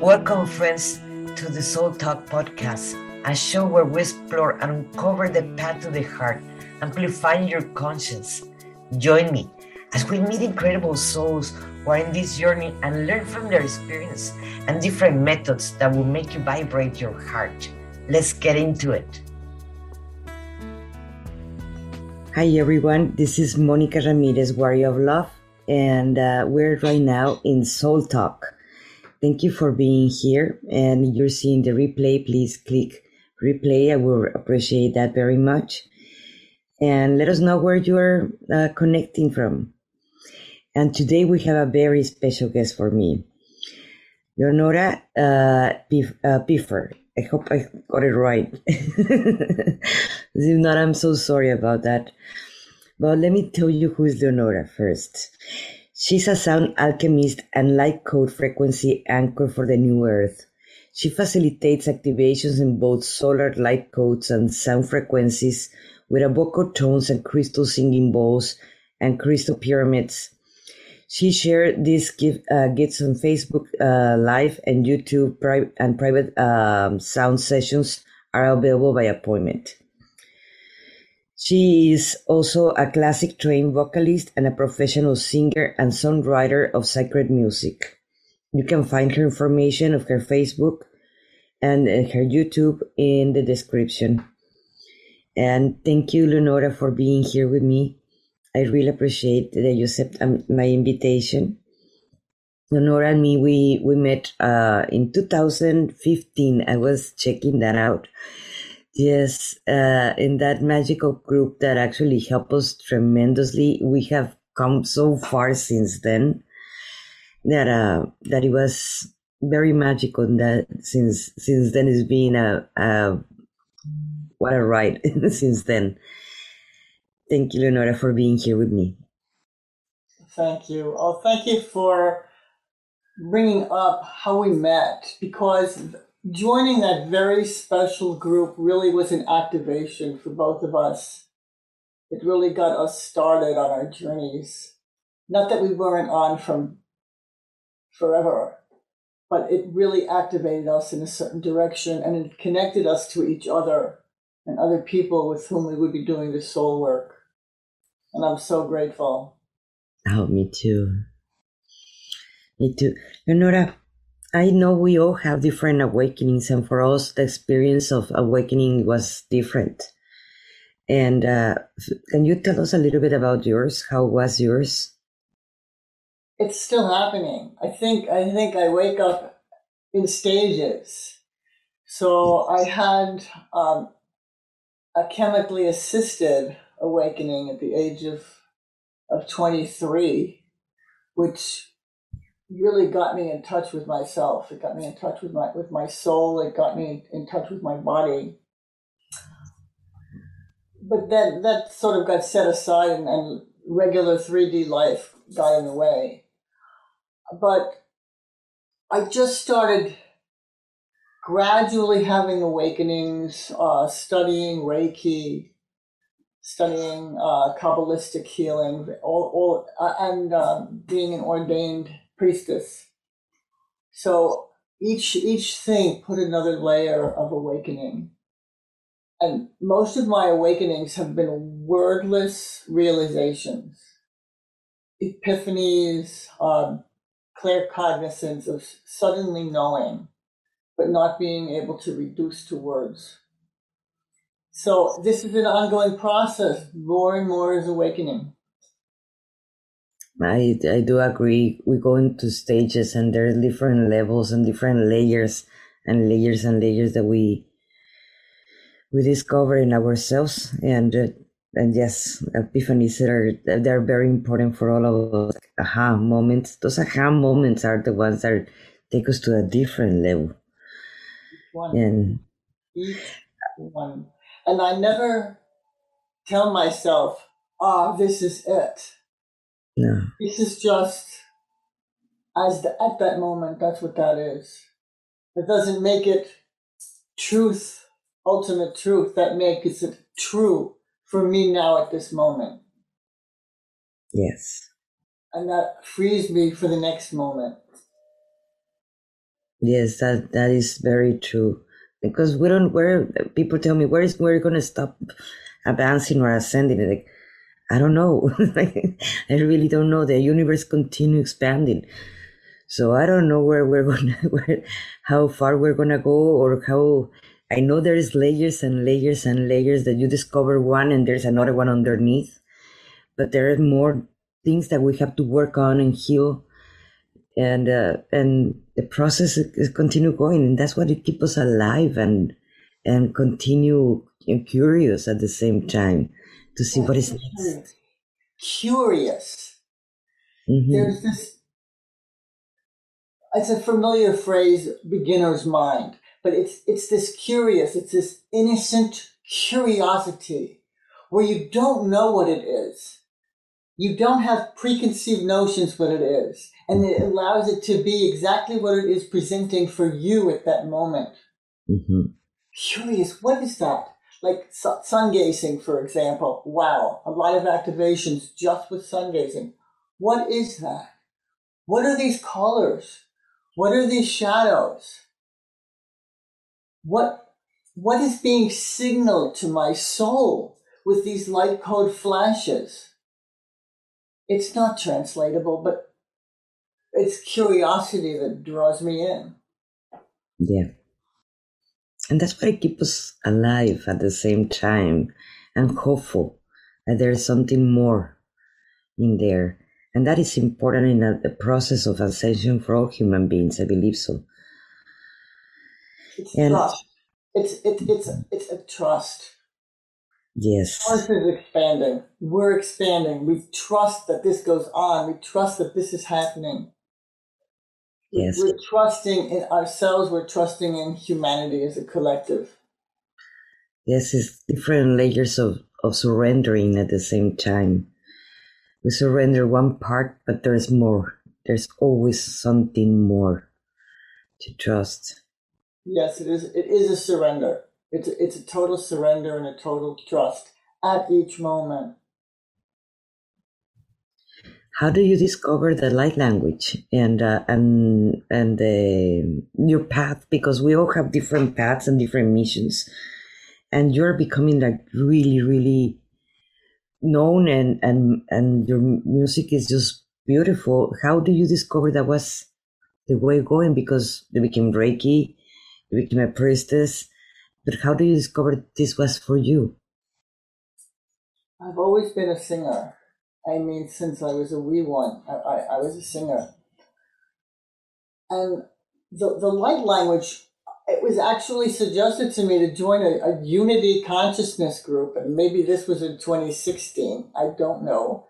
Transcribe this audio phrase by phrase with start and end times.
[0.00, 1.00] Welcome, friends,
[1.34, 2.94] to the Soul Talk podcast,
[3.26, 6.40] a show where we explore and uncover the path to the heart,
[6.80, 8.46] amplifying your conscience.
[8.98, 9.50] Join me
[9.94, 11.50] as we meet incredible souls
[11.82, 14.30] who are in this journey and learn from their experience
[14.68, 17.68] and different methods that will make you vibrate your heart.
[18.08, 19.20] Let's get into it.
[22.36, 23.16] Hi, everyone.
[23.16, 25.30] This is Monica Ramirez, Warrior of Love,
[25.66, 28.54] and uh, we're right now in Soul Talk
[29.20, 30.60] Thank you for being here.
[30.70, 32.24] And you're seeing the replay.
[32.24, 33.02] Please click
[33.42, 33.92] replay.
[33.92, 35.82] I will appreciate that very much.
[36.80, 39.74] And let us know where you are uh, connecting from.
[40.74, 43.24] And today we have a very special guest for me,
[44.38, 46.92] Leonora uh, Pif- uh, Piffer.
[47.18, 48.54] I hope I got it right.
[48.66, 49.80] if
[50.34, 52.12] not, I'm so sorry about that.
[53.00, 55.30] But let me tell you who is Leonora first.
[56.00, 60.46] She's a sound alchemist and light code frequency anchor for the new earth.
[60.92, 65.70] She facilitates activations in both solar light codes and sound frequencies
[66.08, 68.54] with a vocal tones and crystal singing bowls
[69.00, 70.30] and crystal pyramids.
[71.08, 76.32] She shared these give, uh, gifts on Facebook uh, Live and YouTube pri- and private
[76.38, 79.74] um, sound sessions are available by appointment.
[81.40, 87.30] She is also a classic trained vocalist and a professional singer and songwriter of sacred
[87.30, 87.96] music.
[88.52, 90.82] You can find her information of her Facebook
[91.62, 94.24] and her YouTube in the description.
[95.36, 98.00] And thank you, Leonora, for being here with me.
[98.56, 101.58] I really appreciate that you accept um, my invitation.
[102.72, 106.64] Leonora and me, we, we met uh, in 2015.
[106.66, 108.08] I was checking that out
[108.98, 113.80] Yes, uh, in that magical group that actually helped us tremendously.
[113.80, 116.42] We have come so far since then
[117.44, 119.06] that uh, that it was
[119.40, 120.24] very magical.
[120.24, 123.22] And That since since then it's been a, a
[124.38, 125.96] what a ride since then.
[127.30, 128.96] Thank you, Leonora, for being here with me.
[130.34, 130.96] Thank you.
[130.98, 132.24] Oh, thank you for
[133.30, 135.94] bringing up how we met because
[136.32, 141.26] joining that very special group really was an activation for both of us.
[142.10, 144.74] It really got us started on our journeys.
[145.28, 146.78] Not that we weren't on from
[147.90, 148.56] forever,
[149.28, 153.46] but it really activated us in a certain direction and it connected us to each
[153.46, 153.98] other
[154.46, 157.14] and other people with whom we would be doing the soul work.
[158.14, 159.36] And I'm so grateful.
[160.08, 161.02] Oh, me too.
[162.58, 162.94] Me too.
[163.26, 163.76] Leonora,
[164.38, 169.24] I know we all have different awakenings, and for us, the experience of awakening was
[169.30, 169.82] different.
[170.88, 171.56] And uh,
[172.10, 173.84] can you tell us a little bit about yours?
[173.90, 174.94] How was yours?
[176.38, 177.56] It's still happening.
[177.60, 178.08] I think.
[178.08, 179.40] I think I wake up
[179.92, 181.18] in stages.
[181.86, 183.88] So I had um,
[184.96, 188.24] a chemically assisted awakening at the age of
[189.10, 190.44] of 23,
[191.14, 191.67] which
[192.50, 194.50] really got me in touch with myself.
[194.50, 196.40] It got me in touch with my with my soul.
[196.40, 198.38] It got me in, touch with my body.
[200.82, 205.58] But then that sort of got set aside, and, and regular three D life got
[205.58, 206.24] in the way.
[207.38, 207.84] But
[208.90, 209.96] I just started
[211.22, 215.50] gradually having awakenings, uh, studying Reiki,
[216.40, 222.86] studying uh, Kabbalistic healing, all, all, uh, and um, being an ordained priestess.
[223.92, 224.48] So
[224.80, 228.10] each each thing put another layer of awakening.
[229.20, 233.82] And most of my awakenings have been wordless realizations,
[235.02, 236.84] epiphanies, um,
[237.42, 240.08] claircognizance of suddenly knowing,
[240.76, 243.18] but not being able to reduce to words.
[244.52, 246.66] So this is an ongoing process.
[246.74, 248.34] More and more is awakening.
[250.22, 251.60] I, I do agree.
[251.64, 255.46] We go into stages and there are different levels and different layers
[255.86, 257.46] and layers and layers that we
[258.92, 261.06] we discover in ourselves and uh,
[261.54, 265.38] and yes, epiphanies are they're very important for all of us.
[265.58, 266.56] Aha moments.
[266.56, 268.48] Those aha moments are the ones that
[268.90, 270.34] take us to a different level.
[271.52, 271.76] One.
[271.76, 272.18] And
[273.56, 274.06] one.
[274.46, 275.38] And I never
[276.26, 277.24] tell myself,
[277.60, 278.97] ah, oh, this is it
[279.78, 280.02] no.
[280.20, 281.06] This is just
[282.36, 284.60] as the, at that moment, that's what that is.
[285.36, 286.28] It doesn't make it
[287.18, 287.84] truth,
[288.26, 289.14] ultimate truth.
[289.14, 292.62] That makes it true for me now at this moment.
[294.12, 294.68] Yes.
[295.32, 297.56] And that frees me for the next moment.
[299.60, 301.62] Yes, that that is very true.
[302.00, 304.98] Because we don't where people tell me where is we're gonna stop
[305.66, 306.88] advancing or ascending.
[306.88, 307.06] Like
[307.70, 308.30] I don't know.
[308.56, 310.04] I really don't know.
[310.04, 311.84] The universe continue expanding.
[312.66, 314.62] So I don't know where we're gonna
[315.04, 317.10] how far we're gonna go or how
[317.50, 321.24] I know there is layers and layers and layers that you discover one and there's
[321.24, 322.40] another one underneath.
[323.16, 324.06] But there are more
[324.44, 326.44] things that we have to work on and heal
[327.36, 331.96] and uh, and the process is continue going and that's what it keeps us alive
[331.96, 332.34] and
[332.84, 334.04] and continue
[334.46, 336.10] curious at the same time
[336.58, 337.76] to see what is next
[338.40, 339.56] curious
[340.48, 340.72] mm-hmm.
[340.72, 341.38] there's this
[343.34, 350.60] it's a familiar phrase beginner's mind but it's it's this curious it's this innocent curiosity
[351.10, 352.98] where you don't know what it is
[353.76, 358.58] you don't have preconceived notions what it is and it allows it to be exactly
[358.58, 361.14] what it is presenting for you at that moment.
[361.68, 362.12] Mm-hmm.
[362.54, 363.88] Curious, what is that?
[364.22, 366.42] Like sun gazing, for example.
[366.44, 369.54] Wow, a lot of activations just with sun gazing.
[369.98, 370.90] What is that?
[371.66, 373.04] What are these colors?
[373.54, 375.00] What are these shadows?
[376.82, 377.24] What
[377.74, 382.94] what is being signaled to my soul with these light code flashes?
[384.28, 385.94] It's not translatable, but
[386.92, 389.34] it's curiosity that draws me in.
[390.38, 390.68] Yeah.
[392.10, 395.12] And that's why it keeps us alive at the same time
[395.54, 396.40] and hopeful
[396.86, 398.16] that there's something more
[398.96, 399.58] in there.
[399.94, 403.60] And that is important in a, the process of ascension for all human beings.
[403.60, 404.24] I believe so.
[406.16, 406.84] It's and trust.
[407.34, 409.36] It's, it, it's, it's a trust.
[410.34, 410.84] Yes.
[410.86, 412.04] Trust is expanding.
[412.20, 413.26] We're expanding.
[413.26, 415.12] We trust that this goes on.
[415.12, 416.72] We trust that this is happening.
[418.10, 418.38] Yes.
[418.38, 422.56] We're trusting in ourselves, we're trusting in humanity as a collective.
[423.86, 427.88] Yes, it's different layers of, of surrendering at the same time.
[428.84, 431.18] We surrender one part, but there's more.
[431.46, 433.50] There's always something more
[434.42, 435.22] to trust.
[435.84, 436.44] Yes, it is.
[436.44, 437.64] It is a surrender.
[437.90, 440.50] It's a, it's a total surrender and a total trust
[440.84, 441.96] at each moment
[444.78, 450.24] how do you discover the light language and uh, and and the, your path?
[450.30, 452.88] Because we all have different paths and different missions.
[453.72, 455.98] And you're becoming like really really
[457.02, 460.94] known and and and your music is just beautiful.
[461.02, 462.44] How do you discover that was
[463.08, 463.74] the way going?
[463.74, 465.34] Because you became reiki
[465.90, 467.08] you became a priestess
[467.64, 469.76] but how do you discover this was for you?
[471.60, 472.94] I've always been a singer
[473.48, 476.54] I mean, since I was a wee one, I, I, I was a singer.
[478.30, 478.64] And
[479.10, 480.42] the, the light language,
[480.86, 485.16] it was actually suggested to me to join a, a unity consciousness group.
[485.16, 487.30] And maybe this was in 2016.
[487.34, 488.26] I don't know.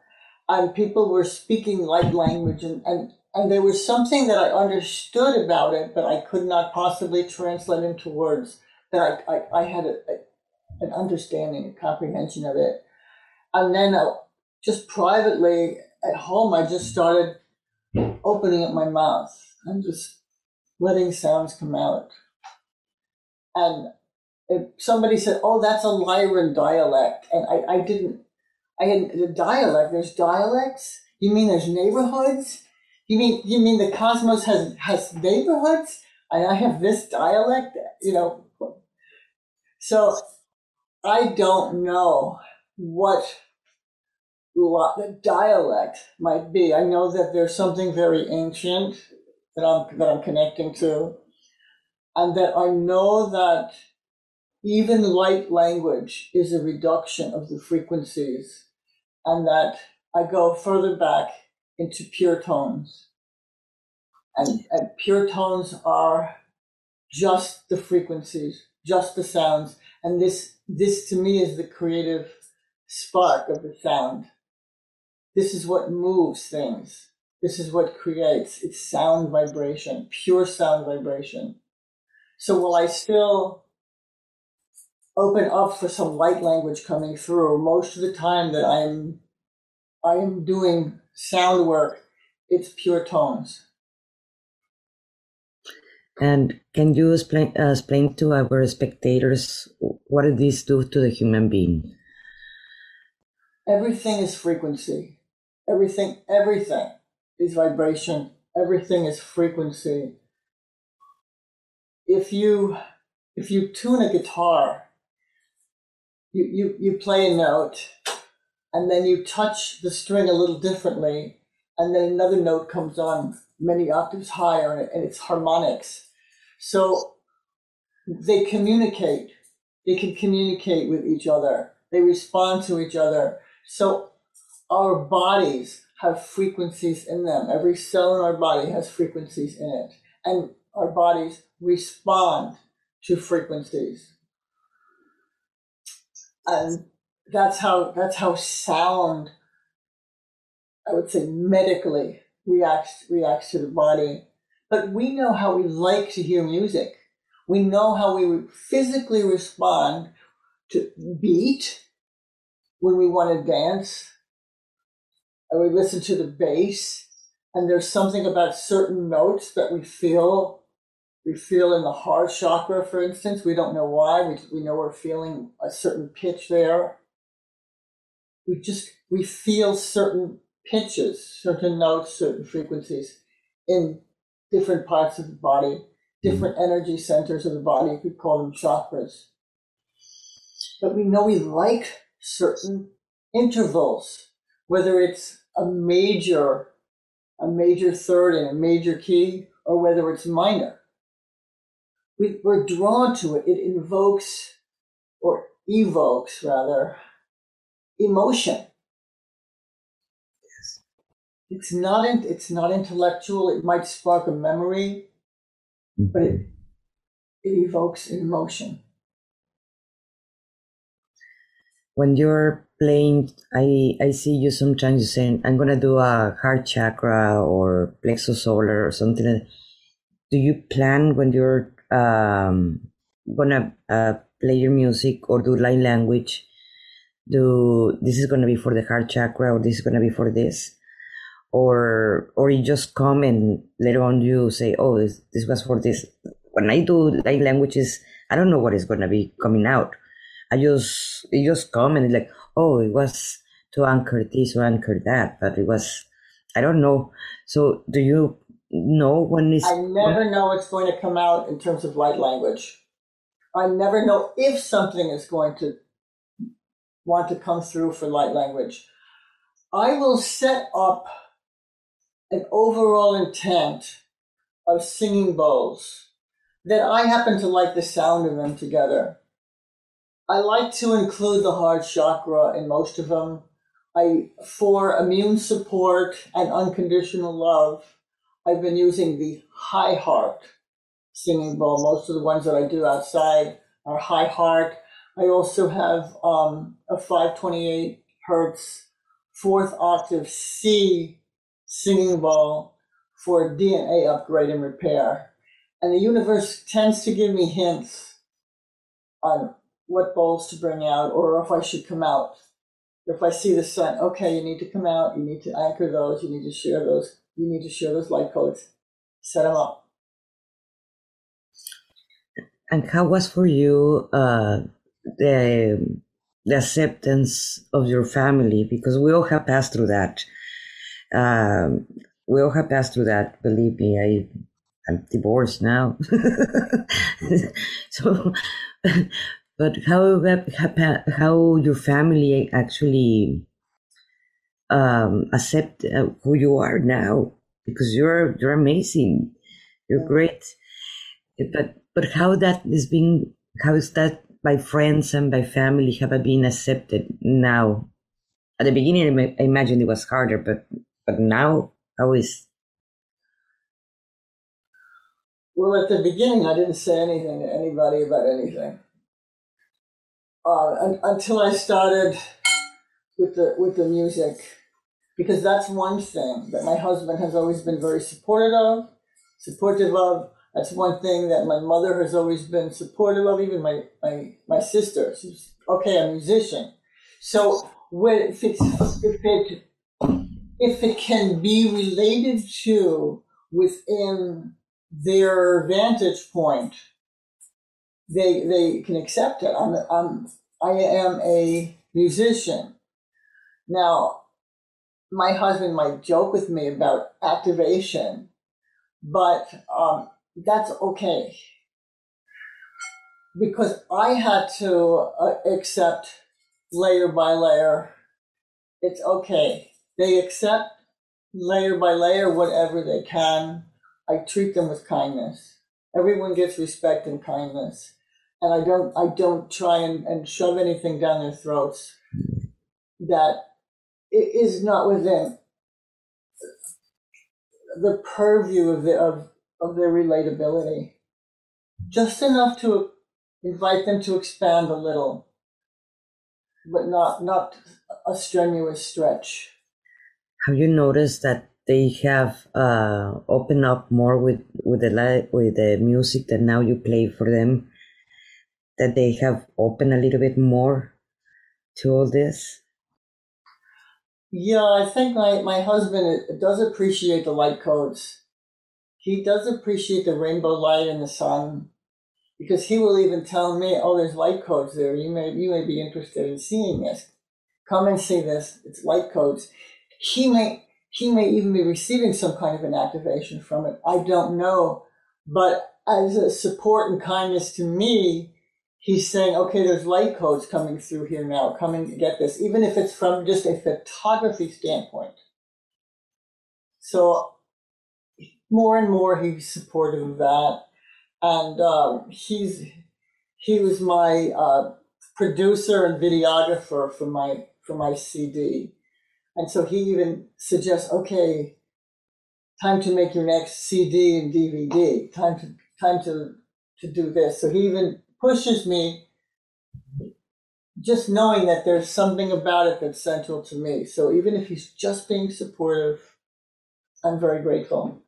[0.49, 5.45] And people were speaking light language and, and, and there was something that I understood
[5.45, 8.61] about it, but I could not possibly translate into words.
[8.93, 10.19] That I, I, I had a, a,
[10.81, 12.85] an understanding, a comprehension of it.
[13.53, 14.15] And then uh,
[14.65, 17.37] just privately at home, I just started
[18.25, 19.31] opening up my mouth
[19.65, 20.19] and just
[20.81, 22.11] letting sounds come out.
[23.55, 23.93] And
[24.49, 28.21] if somebody said, "Oh, that's a Lyran dialect," and I, I didn't.
[28.81, 29.93] I had the dialect.
[29.93, 31.01] There's dialects.
[31.19, 32.63] You mean there's neighborhoods?
[33.09, 36.01] You mean you mean the cosmos has has neighborhoods?
[36.31, 37.77] And I have this dialect.
[38.01, 38.45] You know.
[39.81, 40.17] So
[41.05, 42.39] I don't know
[42.77, 43.25] what
[44.59, 46.75] the dialect might be.
[46.75, 48.97] I know that there's something very ancient
[49.57, 51.15] that I'm that I'm connecting to,
[52.17, 53.73] and that I know that
[54.65, 58.67] even light language is a reduction of the frequencies,
[59.25, 59.79] and that
[60.15, 61.29] I go further back
[61.79, 63.09] into pure tones,
[64.37, 66.37] and, and pure tones are
[67.13, 72.33] just the frequencies, just the sounds, and this this to me is the creative
[72.89, 74.27] spark of the sound
[75.39, 77.11] this is what moves things.
[77.41, 78.61] This is what creates.
[78.65, 81.61] It's sound vibration, pure sound vibration.
[82.39, 83.63] So will I still
[85.17, 87.63] open up for some light language coming through?
[87.63, 89.21] Most of the time that I'm
[90.05, 92.01] I am doing sound work,
[92.49, 93.65] it's pure tones.
[96.21, 101.11] And can you explain uh, explain to our spectators what does this do to the
[101.11, 101.95] human being?
[103.69, 105.18] Everything is frequency.
[105.71, 106.91] Everything, everything
[107.39, 108.31] is vibration.
[108.57, 110.15] Everything is frequency.
[112.09, 112.77] if you
[113.37, 114.85] if you tune a guitar,
[116.33, 117.89] you, you, you play a note
[118.73, 121.37] and then you touch the string a little differently,
[121.79, 126.09] and then another note comes on many octaves higher and, it's harmonics.
[126.59, 127.15] So
[128.09, 129.31] they communicate.
[129.87, 131.73] They can communicate with each other.
[131.93, 133.39] They respond to each other.
[133.67, 134.11] So
[134.71, 137.49] our bodies have frequencies in them.
[137.51, 139.95] Every cell in our body has frequencies in it.
[140.25, 142.57] And our bodies respond
[143.05, 144.15] to frequencies.
[146.47, 146.87] And
[147.31, 149.31] that's how that's how sound
[150.89, 154.25] I would say medically reacts reacts to the body.
[154.71, 156.95] But we know how we like to hear music.
[157.47, 160.11] We know how we physically respond
[160.71, 161.83] to beat
[162.81, 164.11] when we want to dance.
[165.51, 167.07] And we listen to the bass,
[167.55, 170.59] and there's something about certain notes that we feel
[171.29, 173.45] we feel in the heart chakra, for instance.
[173.45, 174.23] We don't know why.
[174.23, 176.97] We, we know we're feeling a certain pitch there.
[178.47, 183.21] We just, we feel certain pitches, certain notes, certain frequencies
[183.67, 184.01] in
[184.51, 185.85] different parts of the body,
[186.23, 186.73] different mm-hmm.
[186.73, 187.91] energy centers of the body.
[187.93, 189.27] You could call them chakras.
[190.81, 192.91] But we know we like certain
[193.35, 194.31] intervals,
[194.67, 196.69] whether it's a major,
[197.41, 200.79] a major third in a major key, or whether it's minor
[202.19, 203.45] we, we're drawn to it.
[203.47, 204.55] It invokes
[205.21, 206.97] or evokes rather
[207.99, 208.67] emotion.
[210.43, 210.83] Yes.
[211.51, 213.57] It's not in, it's not intellectual.
[213.57, 215.07] It might spark a memory,
[215.99, 216.13] mm-hmm.
[216.13, 216.47] but it
[217.45, 218.81] it evokes emotion.
[221.95, 227.43] When you're playing, I I see you sometimes saying, "I'm gonna do a heart chakra
[227.43, 229.47] or plexus solar or something."
[230.31, 232.81] Do you plan when you're um,
[233.37, 236.47] gonna uh, play your music or do light language?
[237.31, 240.31] Do this is gonna be for the heart chakra or this is gonna be for
[240.31, 240.75] this?
[241.53, 245.81] Or or you just come and later on you say oh this, this was for
[245.81, 246.05] this.
[246.53, 249.95] When i do light languages i don't know what is gonna be coming out.
[250.51, 253.39] I just it just come and it's like oh it was
[253.73, 256.05] to anchor this or anchor that but it was
[256.55, 257.11] i don't know
[257.47, 258.39] so do you
[258.71, 259.53] know when.
[259.65, 262.83] I never know what's going to come out in terms of light language.
[263.55, 265.75] I never know if something is going to
[267.05, 268.87] want to come through for light language.
[269.73, 271.07] I will set up
[272.31, 274.03] an overall intent
[274.67, 276.11] of singing bowls
[276.65, 279.19] that I happen to like the sound of them together.
[280.31, 283.43] I like to include the heart chakra in most of them.
[283.97, 287.83] I, for immune support and unconditional love,
[288.47, 290.41] I've been using the high heart
[291.15, 291.83] singing bowl.
[291.83, 294.75] Most of the ones that I do outside are high heart.
[295.17, 298.87] I also have um, a 528 hertz
[299.33, 301.21] fourth octave C
[301.65, 302.77] singing bowl
[303.17, 305.31] for DNA upgrade and repair.
[305.81, 308.17] And the universe tends to give me hints
[309.23, 309.55] on
[309.89, 312.37] what bowls to bring out or if I should come out.
[313.07, 315.91] If I see the sun, okay, you need to come out, you need to anchor
[315.91, 318.69] those, you need to share those you need to share those light codes,
[319.23, 319.87] set them up.
[322.71, 324.61] And how was for you uh,
[325.17, 326.01] the
[326.45, 328.67] the acceptance of your family?
[328.69, 330.25] Because we all have passed through that.
[331.15, 331.87] Um,
[332.27, 333.43] we all have passed through that.
[333.43, 334.29] Believe me, I
[334.91, 335.97] I'm divorced now.
[337.91, 338.33] so,
[339.59, 340.23] but how
[341.19, 343.45] how your family actually
[344.71, 347.33] um, accept uh, who you are now
[347.67, 349.33] because you're you're amazing,
[349.89, 350.45] you're great.
[351.39, 356.13] But but how that is being how is that by friends and by family have
[356.13, 357.91] I been accepted now?
[358.61, 360.67] At the beginning, I imagine it was harder, but
[361.07, 362.47] but now how is?
[365.57, 368.79] Well, at the beginning, I didn't say anything to anybody about anything
[370.49, 372.19] uh, until I started
[373.19, 374.39] with the with the music
[375.19, 378.89] because that's one thing that my husband has always been very supportive of,
[379.37, 380.31] supportive of.
[380.55, 384.61] That's one thing that my mother has always been supportive of, even my, my, my
[384.61, 385.15] sister.
[385.21, 386.73] She's, okay, a musician.
[387.21, 388.61] So when, if, it's,
[389.05, 389.65] if, it,
[390.61, 394.55] if it can be related to within
[394.91, 396.75] their vantage point,
[398.09, 399.55] they, they can accept it.
[399.59, 400.29] I'm, I'm,
[400.63, 402.75] I am a musician.
[403.69, 404.23] Now,
[405.13, 408.31] my husband might joke with me about activation,
[409.03, 411.37] but um, that's okay.
[413.39, 414.75] because I had to
[415.21, 416.09] uh, accept
[416.73, 417.95] layer by layer.
[418.83, 419.71] It's okay.
[419.99, 420.71] They accept
[421.35, 423.65] layer by layer whatever they can.
[424.09, 425.57] I treat them with kindness.
[425.97, 427.95] Everyone gets respect and kindness.
[428.41, 431.95] And I don't I don't try and, and shove anything down their throats
[433.01, 433.35] that
[434.11, 435.39] is not within
[437.81, 439.29] the purview of the of,
[439.61, 440.95] of their relatability.
[441.89, 442.91] Just enough to
[443.43, 445.29] invite them to expand a little,
[446.73, 447.57] but not not
[448.07, 449.51] a strenuous stretch.
[450.47, 455.77] Have you noticed that they have uh, opened up more with with the with the
[455.79, 457.71] music that now you play for them?
[458.79, 460.95] That they have opened a little bit more
[461.79, 462.63] to all this.
[464.31, 468.23] Yeah, I think my, my husband uh, does appreciate the light codes.
[468.99, 471.71] He does appreciate the rainbow light and the sun
[472.39, 474.95] because he will even tell me, "Oh, there's light codes there.
[474.95, 477.11] You may you may be interested in seeing this.
[477.69, 478.61] Come and see this.
[478.65, 479.51] It's light codes."
[479.99, 483.81] He may he may even be receiving some kind of an activation from it.
[483.87, 484.85] I don't know,
[485.27, 488.35] but as a support and kindness to me,
[488.89, 491.57] he's saying, "Okay, there's light codes coming through here now.
[491.59, 495.15] Come and get this, even if it's from just a photography standpoint."
[496.81, 497.33] So
[498.51, 500.63] more and more he's supportive of that
[501.23, 502.67] and uh, he's
[503.37, 504.75] he was my uh,
[505.17, 508.73] producer and videographer for my for my CD,
[509.37, 511.57] and so he even suggests, okay,
[512.63, 515.13] time to make your next CD and DVD.
[515.13, 516.35] Time to time to
[516.81, 517.41] to do this.
[517.41, 519.05] So he even pushes me.
[520.81, 523.85] Just knowing that there's something about it that's central to me.
[523.85, 526.01] So even if he's just being supportive,
[527.05, 528.03] I'm very grateful.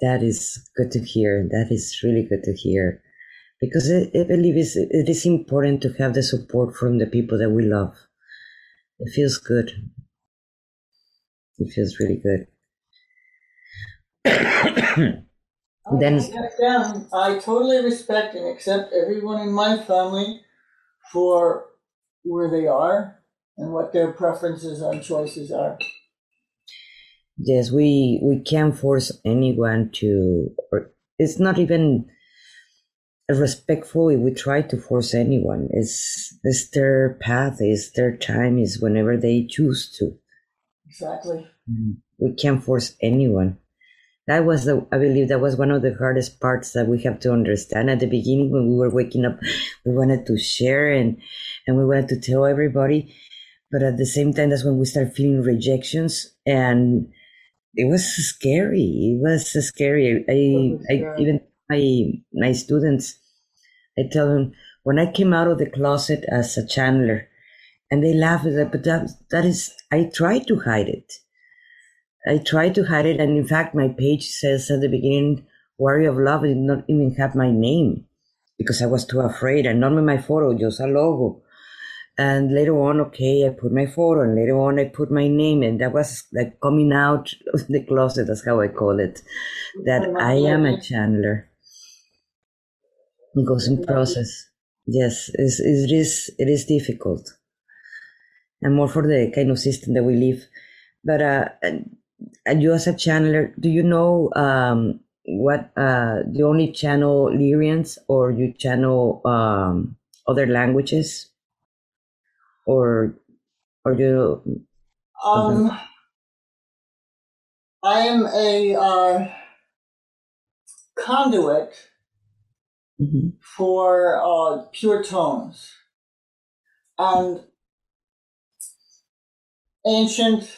[0.00, 1.48] That is good to hear.
[1.50, 3.02] That is really good to hear.
[3.60, 7.64] Because I, believe it is important to have the support from the people that we
[7.64, 7.94] love.
[8.98, 9.70] It feels good.
[11.58, 12.46] It feels really good.
[16.00, 16.20] then
[16.60, 17.06] down.
[17.12, 20.40] I totally respect and accept everyone in my family
[21.12, 21.66] for
[22.22, 23.20] where they are
[23.58, 25.78] and what their preferences and choices are
[27.38, 32.06] yes we we can't force anyone to or it's not even
[33.28, 38.80] respectful if we try to force anyone it's it's their path it's their time is
[38.80, 40.16] whenever they choose to
[40.86, 41.96] exactly mm.
[42.18, 43.58] we can't force anyone
[44.26, 47.18] that was the i believe that was one of the hardest parts that we have
[47.20, 49.38] to understand at the beginning when we were waking up
[49.84, 51.20] we wanted to share and
[51.66, 53.14] and we wanted to tell everybody
[53.70, 57.06] but at the same time that's when we start feeling rejections and
[57.76, 59.16] it was scary.
[59.16, 60.24] It was scary.
[60.28, 63.18] I, I even my my students,
[63.98, 67.26] I tell them when I came out of the closet as a channeler
[67.90, 68.72] and they laugh at that.
[68.72, 71.12] But that that is, I tried to hide it.
[72.26, 75.46] I tried to hide it, and in fact, my page says at the beginning,
[75.78, 78.06] "Warrior of Love" did not even have my name
[78.56, 81.42] because I was too afraid, and not with my photo, just a logo.
[82.16, 85.62] And later on, okay, I put my photo, and later on, I put my name,
[85.62, 88.26] and that was like coming out of the closet.
[88.26, 89.20] That's how I call it.
[89.84, 91.44] That I am a channeler.
[93.34, 94.30] It goes in process.
[94.86, 96.30] Yes, it's, it is.
[96.38, 97.28] It is difficult,
[98.62, 100.46] and more for the kind of system that we live.
[101.02, 101.48] But uh,
[102.46, 107.98] and you as a channeler, do you know um, what uh, you only channel Lyrians
[108.08, 111.30] or you channel um, other languages?
[112.66, 113.16] or
[113.84, 114.42] or you
[115.24, 115.70] um
[117.82, 119.28] i am a uh,
[120.96, 121.74] conduit
[123.00, 123.28] mm-hmm.
[123.56, 125.72] for uh, pure tones
[126.98, 127.40] and
[129.86, 130.56] ancient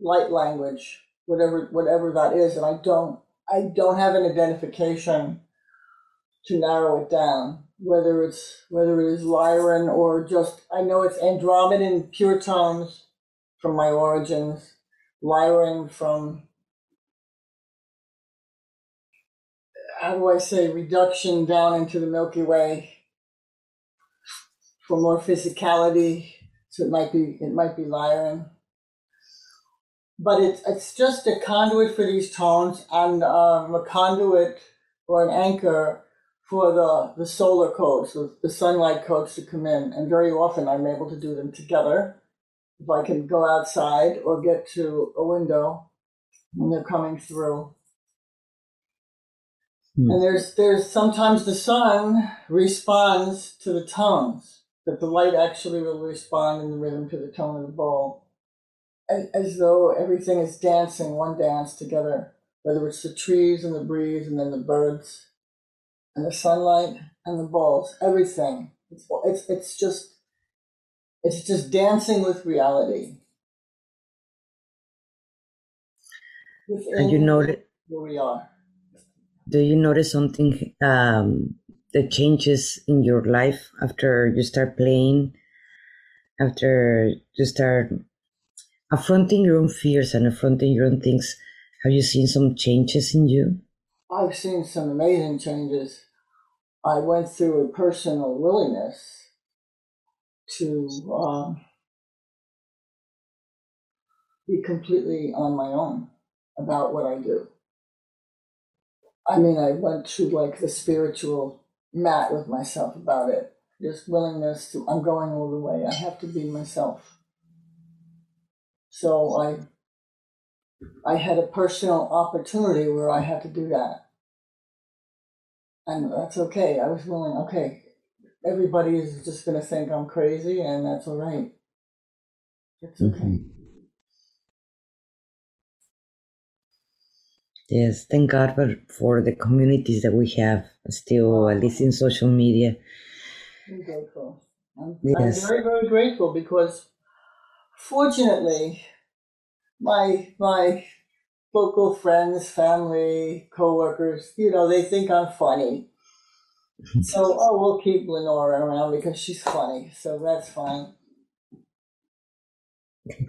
[0.00, 3.18] light language whatever whatever that is and i don't
[3.50, 5.40] i don't have an identification
[6.44, 11.18] to narrow it down whether it's whether it is Lyran or just I know it's
[11.18, 13.04] Andromedan pure tones
[13.58, 14.74] from my origins,
[15.22, 16.42] Lyran from
[20.00, 22.94] how do I say reduction down into the Milky Way
[24.86, 26.32] for more physicality.
[26.68, 28.50] So it might be it might be Lyran.
[30.18, 34.60] But it's it's just a conduit for these tones and um, a conduit
[35.06, 36.04] or an anchor
[36.48, 39.92] for the, the solar codes, the, the sunlight codes to come in.
[39.92, 42.22] And very often I'm able to do them together.
[42.78, 45.90] If I can go outside or get to a window
[46.54, 47.74] when they're coming through.
[49.96, 50.10] Hmm.
[50.10, 56.00] And there's there's sometimes the sun responds to the tones that the light actually will
[56.00, 58.25] respond in the rhythm to the tone of the bowl,
[59.08, 63.84] as, as though everything is dancing one dance together, whether it's the trees and the
[63.84, 65.30] breeze and then the birds
[66.14, 68.72] and the sunlight and the balls, everything.
[68.90, 70.14] It's it's it's just
[71.22, 73.18] it's just dancing with reality.
[76.68, 77.56] And you notice
[77.88, 78.48] where we are.
[79.48, 81.54] Do you notice something um,
[81.92, 85.34] that changes in your life after you start playing?
[86.40, 87.92] After you start
[88.92, 91.36] affronting your own fears and affronting your own things,
[91.82, 93.60] have you seen some changes in you?
[94.10, 96.04] I've seen some amazing changes.
[96.84, 99.30] I went through a personal willingness
[100.58, 101.60] to um,
[104.46, 106.08] be completely on my own
[106.58, 107.48] about what I do.
[109.28, 113.52] I mean, I went to like the spiritual mat with myself about it.
[113.82, 115.84] Just willingness to, I'm going all the way.
[115.84, 117.15] I have to be myself.
[118.98, 124.06] So I, I had a personal opportunity where I had to do that.
[125.86, 126.80] And that's okay.
[126.80, 127.82] I was willing, okay,
[128.42, 131.52] everybody is just going to think I'm crazy, and that's all right.
[132.80, 133.18] It's okay.
[133.18, 133.36] Mm-hmm.
[137.68, 142.30] Yes, thank God for, for the communities that we have still, at least in social
[142.30, 142.76] media.
[143.68, 144.42] I'm grateful.
[144.80, 145.42] I'm, yes.
[145.42, 146.88] I'm very, very grateful because
[147.76, 148.84] fortunately,
[149.80, 150.84] my my
[151.54, 155.88] local friends, family, coworkers, you know, they think I'm funny.
[157.00, 160.92] so, oh, we'll keep Lenora around because she's funny, so that's fine.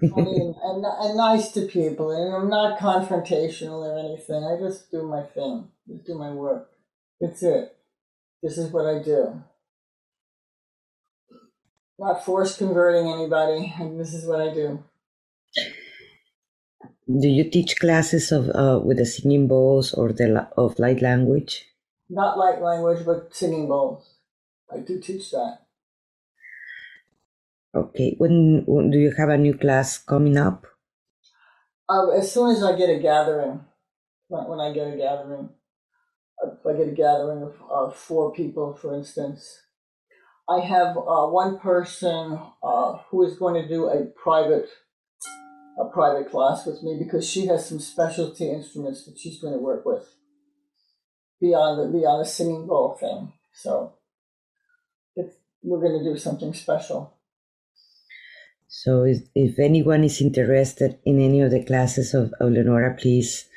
[0.10, 4.44] funny and, and, and, nice to people, and I'm not confrontational or anything.
[4.44, 6.70] I just do my thing, just do my work.
[7.22, 7.76] That's it.
[8.44, 9.42] This is what I do.
[12.00, 14.84] Not force converting anybody, and this is what I do.
[17.08, 21.66] Do you teach classes of uh, with the singing bowls or the of light language?
[22.10, 24.16] Not light language, but singing bowls.
[24.72, 25.60] I do teach that.
[27.74, 28.16] Okay.
[28.18, 30.66] When, when do you have a new class coming up?
[31.90, 33.62] Uh, as soon as I get a gathering,
[34.28, 35.50] when I get a gathering,
[36.44, 39.62] if I get a gathering of uh, four people, for instance,
[40.50, 44.70] I have uh, one person uh, who is going to do a private
[45.80, 49.60] a private class with me because she has some specialty instruments that she's going to
[49.60, 50.08] work with
[51.40, 53.34] beyond the beyond the singing bowl thing.
[53.54, 53.94] So
[55.64, 57.14] we're going to do something special.
[58.68, 63.48] So if, if anyone is interested in any of the classes of, of please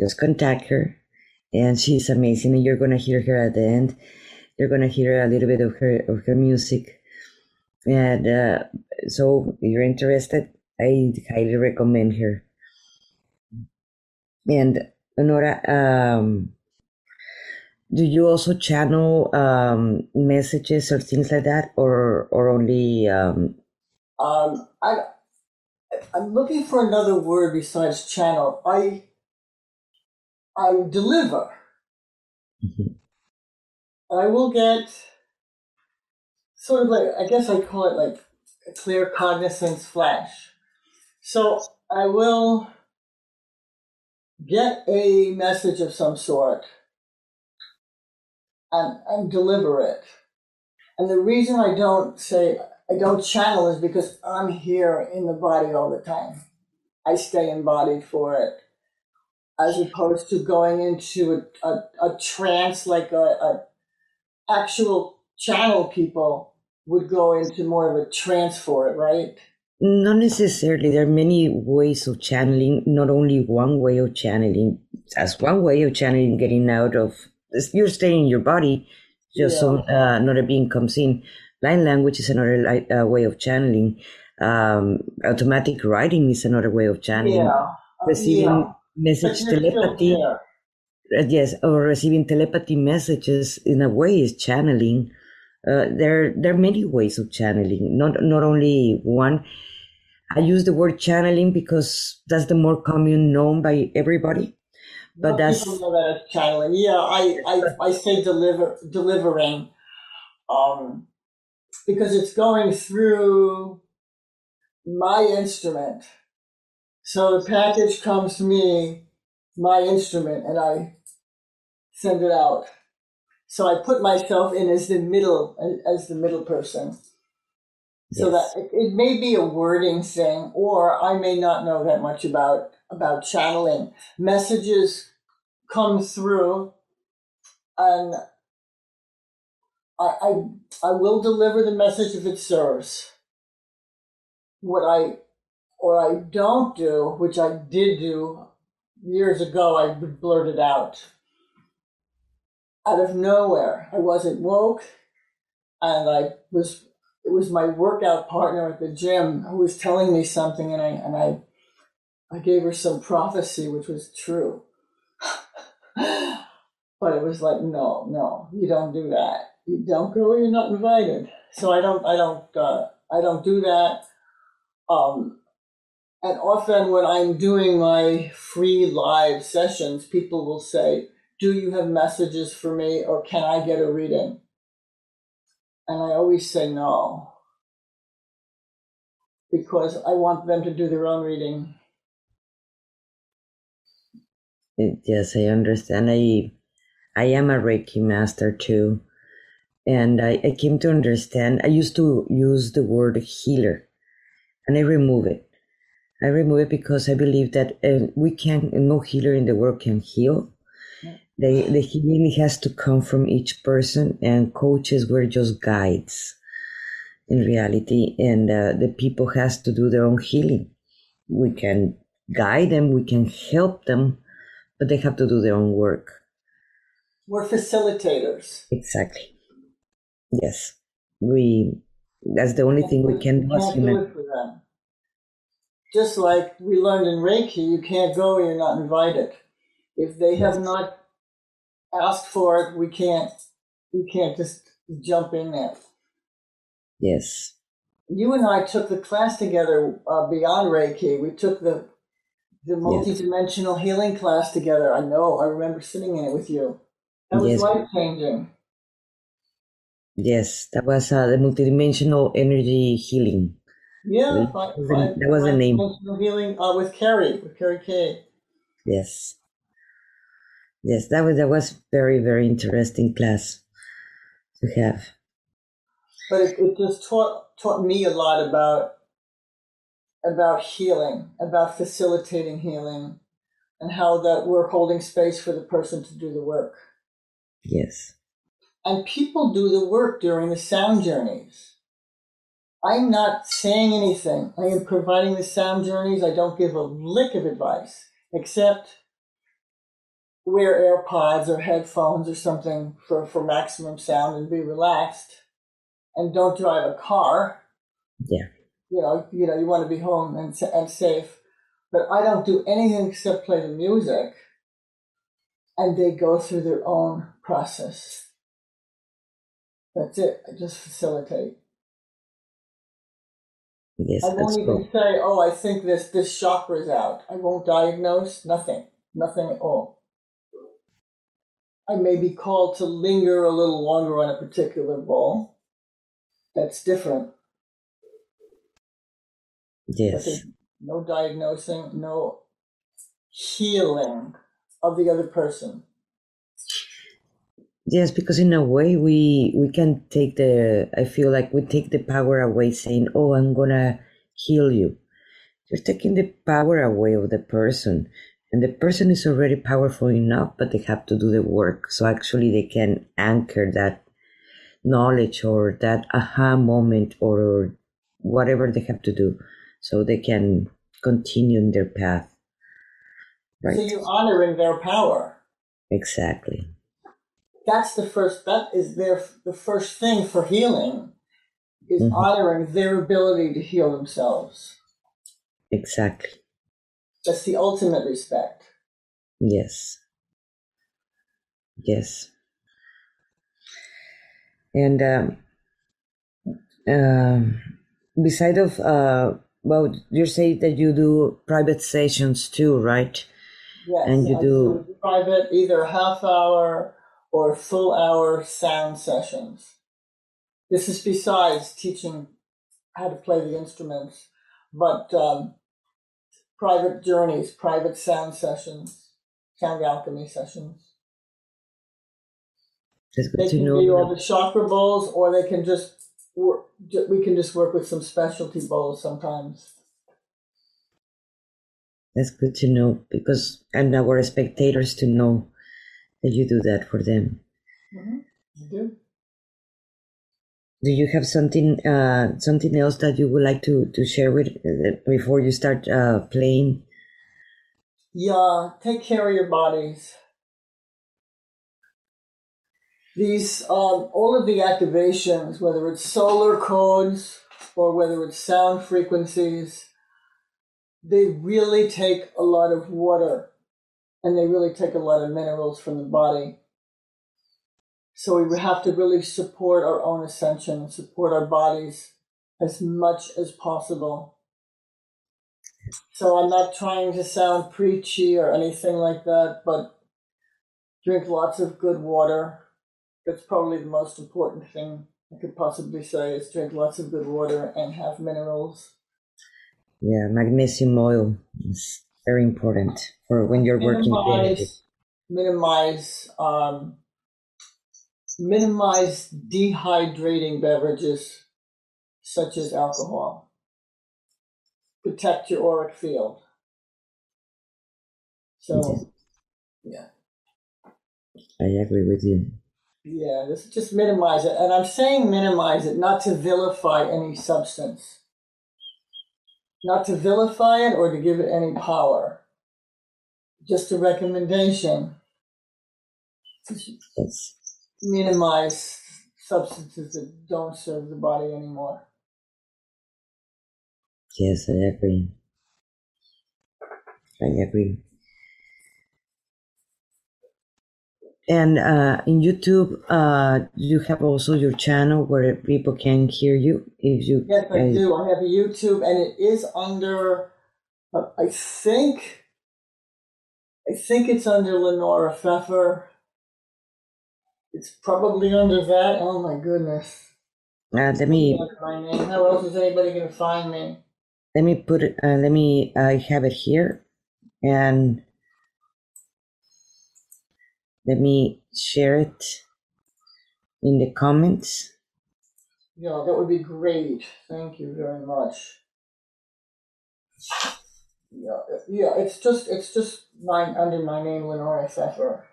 [0.00, 0.96] just contact her.
[1.52, 2.54] And she's amazing.
[2.54, 3.96] And you're going to hear her at the end.
[4.58, 7.00] You're going to hear a little bit of her of her music.
[7.86, 8.64] And uh,
[9.08, 12.44] so if you're interested, I highly recommend her.
[14.46, 14.78] And
[15.16, 16.50] Lenora, um,
[17.92, 23.08] do you also channel um, messages or things like that, or or only?
[23.08, 23.56] Um...
[24.18, 24.94] Um, I
[26.14, 28.62] I'm looking for another word besides channel.
[28.64, 29.04] I
[30.56, 31.50] I deliver.
[32.64, 32.93] Mm-hmm.
[34.18, 34.88] I will get
[36.54, 38.20] sort of like I guess I call it like
[38.66, 40.50] a claircognizance flash.
[41.20, 42.68] So I will
[44.46, 46.66] get a message of some sort
[48.72, 50.04] and, and deliver it.
[50.98, 52.58] And the reason I don't say,
[52.90, 56.40] I don't channel is because I'm here in the body all the time.
[57.06, 58.60] I stay embodied for it.
[59.58, 63.64] As opposed to going into a, a, a trance like a, a
[64.48, 66.54] actual channel people
[66.86, 69.36] would go into more of a trance for it, right?
[69.80, 70.90] Not necessarily.
[70.90, 74.78] There are many ways of channeling, not only one way of channeling.
[75.16, 77.14] As one way of channeling, getting out of
[77.72, 78.88] you're staying in your body,
[79.36, 79.60] just yeah.
[79.60, 81.22] so uh, another being comes in.
[81.62, 84.00] Light language is another light, uh, way of channeling.
[84.40, 87.44] Um, automatic writing is another way of channeling.
[87.44, 87.48] Yeah.
[87.48, 87.66] Uh,
[88.06, 88.72] receiving yeah.
[88.96, 90.16] message telepathy.
[91.16, 95.10] Uh, yes, or receiving telepathy messages in a way is channeling.
[95.66, 99.44] Uh, there, there are many ways of channeling, not not only one.
[100.36, 104.56] I use the word channeling because that's the more common known by everybody
[105.16, 106.74] but that's people know that channeling.
[106.74, 109.70] Yeah, I, I, I say deliver delivering,
[110.48, 111.06] um,
[111.86, 113.80] because it's going through
[114.86, 116.04] my instrument.
[117.04, 119.04] So the package comes to me,
[119.56, 120.96] my instrument, and I
[121.92, 122.66] send it out.
[123.46, 126.98] So I put myself in as the middle, as the middle person.
[128.12, 132.02] So that it, it may be a wording thing, or I may not know that
[132.02, 133.92] much about about channeling.
[134.18, 135.10] Messages
[135.68, 136.74] come through,
[137.76, 138.14] and
[139.98, 140.28] I, I
[140.82, 143.12] I will deliver the message if it serves.
[144.60, 145.18] What I
[145.78, 148.46] or I don't do, which I did do
[149.04, 151.04] years ago, I blurted out
[152.86, 153.88] out of nowhere.
[153.92, 154.82] I wasn't woke,
[155.80, 156.84] and I was.
[157.24, 160.88] It was my workout partner at the gym who was telling me something, and I
[160.88, 161.38] and I,
[162.30, 164.62] I gave her some prophecy, which was true.
[165.96, 169.52] but it was like, no, no, you don't do that.
[169.66, 170.36] You don't go.
[170.36, 171.30] You're not invited.
[171.52, 172.04] So I don't.
[172.04, 172.44] I don't.
[172.54, 174.02] Uh, I don't do that.
[174.90, 175.38] Um,
[176.24, 181.08] and often when I'm doing my free live sessions, people will say,
[181.38, 184.40] do you have messages for me or can I get a reading?
[185.86, 187.30] And I always say no.
[189.52, 191.74] Because I want them to do their own reading.
[194.78, 196.10] Yes, I understand.
[196.10, 196.52] I
[197.14, 199.02] I am a Reiki master too.
[199.86, 203.86] And I, I came to understand I used to use the word healer
[204.66, 205.50] and I remove it.
[206.24, 209.80] I remove it because I believe that uh, we can no healer in the world
[209.80, 210.50] can heal.
[211.36, 216.34] The, the healing has to come from each person and coaches were just guides
[217.28, 220.70] in reality and uh, the people has to do their own healing.
[221.28, 221.98] We can
[222.34, 224.16] guide them we can help them
[224.78, 226.22] but they have to do their own work.
[227.26, 228.64] We're facilitators.
[228.70, 229.36] Exactly.
[230.32, 230.72] Yes.
[231.20, 231.82] We
[232.34, 234.10] that's the only thing we can do as human.
[235.94, 239.30] Just like we learned in Reiki, you can't go, you're not invited.
[239.96, 240.98] If they have not
[242.00, 242.76] asked for it.
[242.76, 243.30] We can't
[243.92, 245.74] we can't just jump in there.
[247.00, 247.54] Yes.
[248.08, 251.20] You and I took the class together uh, beyond Reiki.
[251.20, 251.86] We took the
[252.66, 253.84] the multidimensional yes.
[253.84, 254.94] healing class together.
[254.94, 255.38] I know.
[255.38, 256.80] I remember sitting in it with you.
[257.30, 257.60] That was yes.
[257.60, 258.50] life changing.
[260.16, 263.56] Yes, that was uh, the multidimensional energy healing.
[264.06, 265.78] Yeah, that was, the, that was the name.
[266.18, 268.24] Healing uh, with Carrie, with Carrie K.
[268.84, 269.36] Yes
[270.84, 273.62] yes, that was that was very very interesting class
[274.60, 275.08] to have.
[276.30, 278.92] But it, it just taught taught me a lot about
[280.24, 283.18] about healing, about facilitating healing,
[283.80, 286.74] and how that we're holding space for the person to do the work.
[287.64, 288.14] Yes.
[288.86, 291.73] And people do the work during the sound journeys.
[292.84, 294.52] I'm not saying anything.
[294.58, 296.22] I am providing the sound journeys.
[296.22, 298.96] I don't give a lick of advice, except
[300.44, 305.42] wear AirPods or headphones or something for, for maximum sound and be relaxed
[306.14, 307.62] and don't drive a car.
[308.26, 308.48] Yeah.
[308.90, 311.38] You know, you know, you want to be home and, and safe.
[311.90, 314.34] But I don't do anything except play the music
[315.78, 318.28] and they go through their own process.
[319.94, 320.42] That's it.
[320.46, 321.56] I just facilitate.
[323.98, 324.88] Yes, I won't even cool.
[324.92, 329.60] say, "Oh, I think this this chakra is out." I won't diagnose nothing, nothing at
[329.60, 330.02] all.
[331.88, 335.56] I may be called to linger a little longer on a particular ball.
[336.54, 337.32] That's different.
[339.86, 340.44] Yes.
[340.80, 342.40] No diagnosing, no
[343.30, 344.34] healing
[344.82, 345.84] of the other person.
[347.94, 351.90] Yes, because in a way we we can take the I feel like we take
[351.90, 354.00] the power away saying, Oh, I'm gonna
[354.32, 354.98] heal you.
[355.70, 358.08] You're taking the power away of the person
[358.50, 361.92] and the person is already powerful enough but they have to do the work.
[361.92, 364.02] So actually they can anchor that
[364.82, 367.76] knowledge or that aha moment or
[368.18, 369.38] whatever they have to do
[369.80, 370.68] so they can
[371.04, 372.26] continue in their path.
[373.62, 373.76] Right.
[373.76, 375.38] So you honor in their power.
[375.92, 376.73] Exactly
[377.66, 381.12] that's the first that is their the first thing for healing
[381.88, 382.14] is mm-hmm.
[382.14, 384.76] honoring their ability to heal themselves
[385.70, 386.30] exactly
[387.24, 388.64] that's the ultimate respect.
[389.40, 389.98] Yes.
[391.82, 392.30] Yes.
[394.74, 395.36] And um,
[396.88, 397.62] um,
[398.22, 403.24] beside of uh, well, you say that you do private sessions too, right?
[403.86, 404.84] Yes, and you do...
[404.86, 406.94] do private, either half hour
[407.34, 409.74] or full hour sound sessions.
[410.70, 412.28] This is besides teaching
[412.92, 414.28] how to play the instruments,
[414.72, 415.56] but um,
[416.56, 419.10] private journeys, private sound sessions,
[419.56, 420.92] sound alchemy sessions.
[423.16, 425.96] That's They can be all the chakra bowls, or they can just
[426.36, 426.66] work.
[427.10, 429.72] We can just work with some specialty bowls sometimes.
[432.14, 435.48] That's good to know because and our spectators to know
[436.24, 437.40] that you do that for them.
[437.94, 438.86] Mm-hmm.
[440.82, 444.48] Do you have something uh, something else that you would like to to share with
[444.48, 446.82] uh, before you start uh, playing?
[448.14, 450.14] Yeah, take care of your bodies.
[453.16, 457.40] These, um, all of the activations, whether it's solar codes
[457.76, 459.86] or whether it's sound frequencies,
[461.02, 463.50] they really take a lot of water
[464.24, 466.56] and they really take a lot of minerals from the body.
[468.14, 472.12] So we have to really support our own ascension support our bodies
[472.60, 474.38] as much as possible.
[476.12, 479.94] So I'm not trying to sound preachy or anything like that, but
[481.04, 482.60] drink lots of good water.
[483.26, 487.26] That's probably the most important thing I could possibly say is drink lots of good
[487.26, 488.92] water and have minerals.
[490.00, 494.12] Yeah, magnesium oil is very important for when you're working.
[494.12, 494.66] creatively.
[495.28, 496.96] Minimize, minimize, um,
[498.38, 501.44] minimize dehydrating beverages
[502.22, 503.50] such as alcohol.
[505.02, 506.40] Protect your auric field.
[508.58, 509.10] So,
[509.82, 510.06] yeah.
[511.60, 512.52] I agree with you.
[513.04, 514.56] Yeah, this just minimize it.
[514.58, 518.20] And I'm saying minimize it, not to vilify any substance.
[519.84, 522.40] Not to vilify it or to give it any power.
[523.68, 525.16] Just a recommendation.
[526.68, 526.74] to
[528.02, 529.00] Minimize
[529.38, 532.02] substances that don't serve the body anymore.
[534.38, 535.28] yes, I agree.
[537.42, 537.98] I agree.
[541.48, 546.90] And uh, in YouTube, uh, you have also your channel where people can hear you.
[546.98, 548.14] If you, Yes, I do.
[548.14, 550.50] I have a YouTube and it is under,
[551.12, 552.44] uh, I think,
[553.88, 556.08] I think it's under Lenora Pfeffer.
[557.74, 559.18] It's probably under that.
[559.20, 560.30] Oh my goodness.
[560.96, 562.28] uh, let me my name.
[562.28, 563.98] How else is anybody going to find me?
[564.54, 565.16] let me put it.
[565.22, 565.92] Uh, let me.
[565.96, 567.04] I have it here,
[567.62, 568.22] and
[571.06, 572.44] let me share it
[573.82, 574.90] in the comments.
[575.96, 577.24] Yeah, that would be great.
[577.48, 578.80] Thank you very much.
[581.30, 582.16] Yeah, yeah.
[582.16, 585.44] It's just it's just mine under my name, Lenora Pfeffer.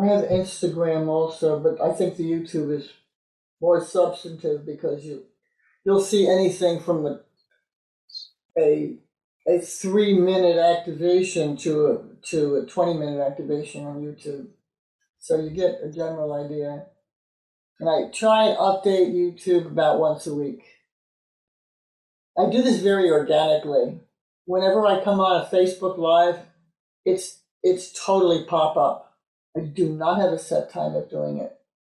[0.00, 2.90] I have Instagram also, but I think the YouTube is
[3.60, 5.24] more substantive because you
[5.84, 7.24] you'll see anything from the
[8.58, 8.96] a
[9.46, 14.48] a three minute activation to a to a twenty minute activation on YouTube,
[15.18, 16.86] so you get a general idea.
[17.80, 20.62] And I try and update YouTube about once a week.
[22.38, 24.00] I do this very organically.
[24.44, 26.38] Whenever I come on a Facebook Live,
[27.04, 29.18] it's it's totally pop up.
[29.56, 31.52] I do not have a set time of doing it.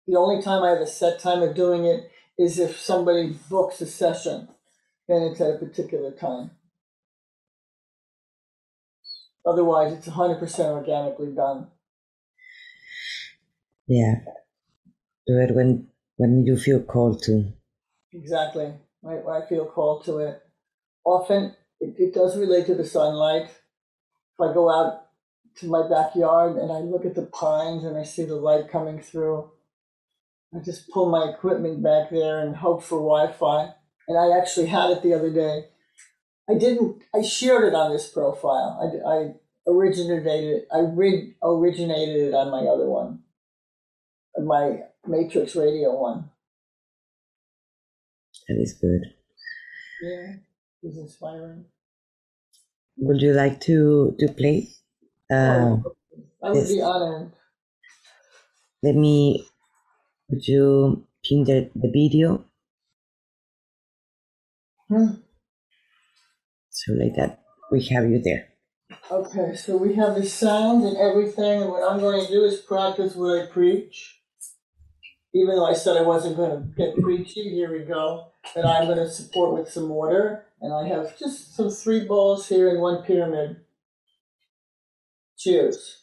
[0.07, 3.81] The only time I have a set time of doing it is if somebody books
[3.81, 4.49] a session,
[5.09, 6.53] then it's at a particular time.
[9.45, 11.69] Otherwise, it's 100% organically done.
[13.89, 14.15] Yeah,
[15.27, 17.53] do it when when you feel called to.
[18.13, 18.75] Exactly.
[19.05, 20.41] I, I feel called to it.
[21.05, 23.47] Often it, it does relate to the sunlight.
[23.47, 25.07] If I go out
[25.57, 29.01] to my backyard and I look at the pines and I see the light coming
[29.01, 29.51] through,
[30.55, 33.75] I just pull my equipment back there and hope for Wi Fi.
[34.09, 35.67] And I actually had it the other day.
[36.49, 38.79] I didn't, I shared it on this profile.
[38.81, 39.35] I, I
[39.67, 43.23] originated it, I rig, originated it on my other one,
[44.39, 46.31] my Matrix Radio one.
[48.47, 49.15] That is good.
[50.03, 50.37] Yeah,
[50.83, 51.67] it's inspiring.
[52.97, 54.69] Would you like to to play?
[55.31, 55.97] Uh, Oh,
[56.43, 57.33] I would be honored.
[58.83, 59.47] let me.
[60.31, 62.45] Would you pin the, the video
[64.89, 65.23] Hmm.
[66.73, 68.49] So like that we have you there.
[69.11, 72.61] Okay, so we have the sound and everything, and what I'm going to do is
[72.61, 74.21] practice what I preach.
[75.35, 78.33] Even though I said I wasn't going to get preachy, here we go.
[78.55, 82.49] And I'm going to support with some water, and I have just some three balls
[82.49, 83.57] here and one pyramid.
[85.39, 86.02] Cheers.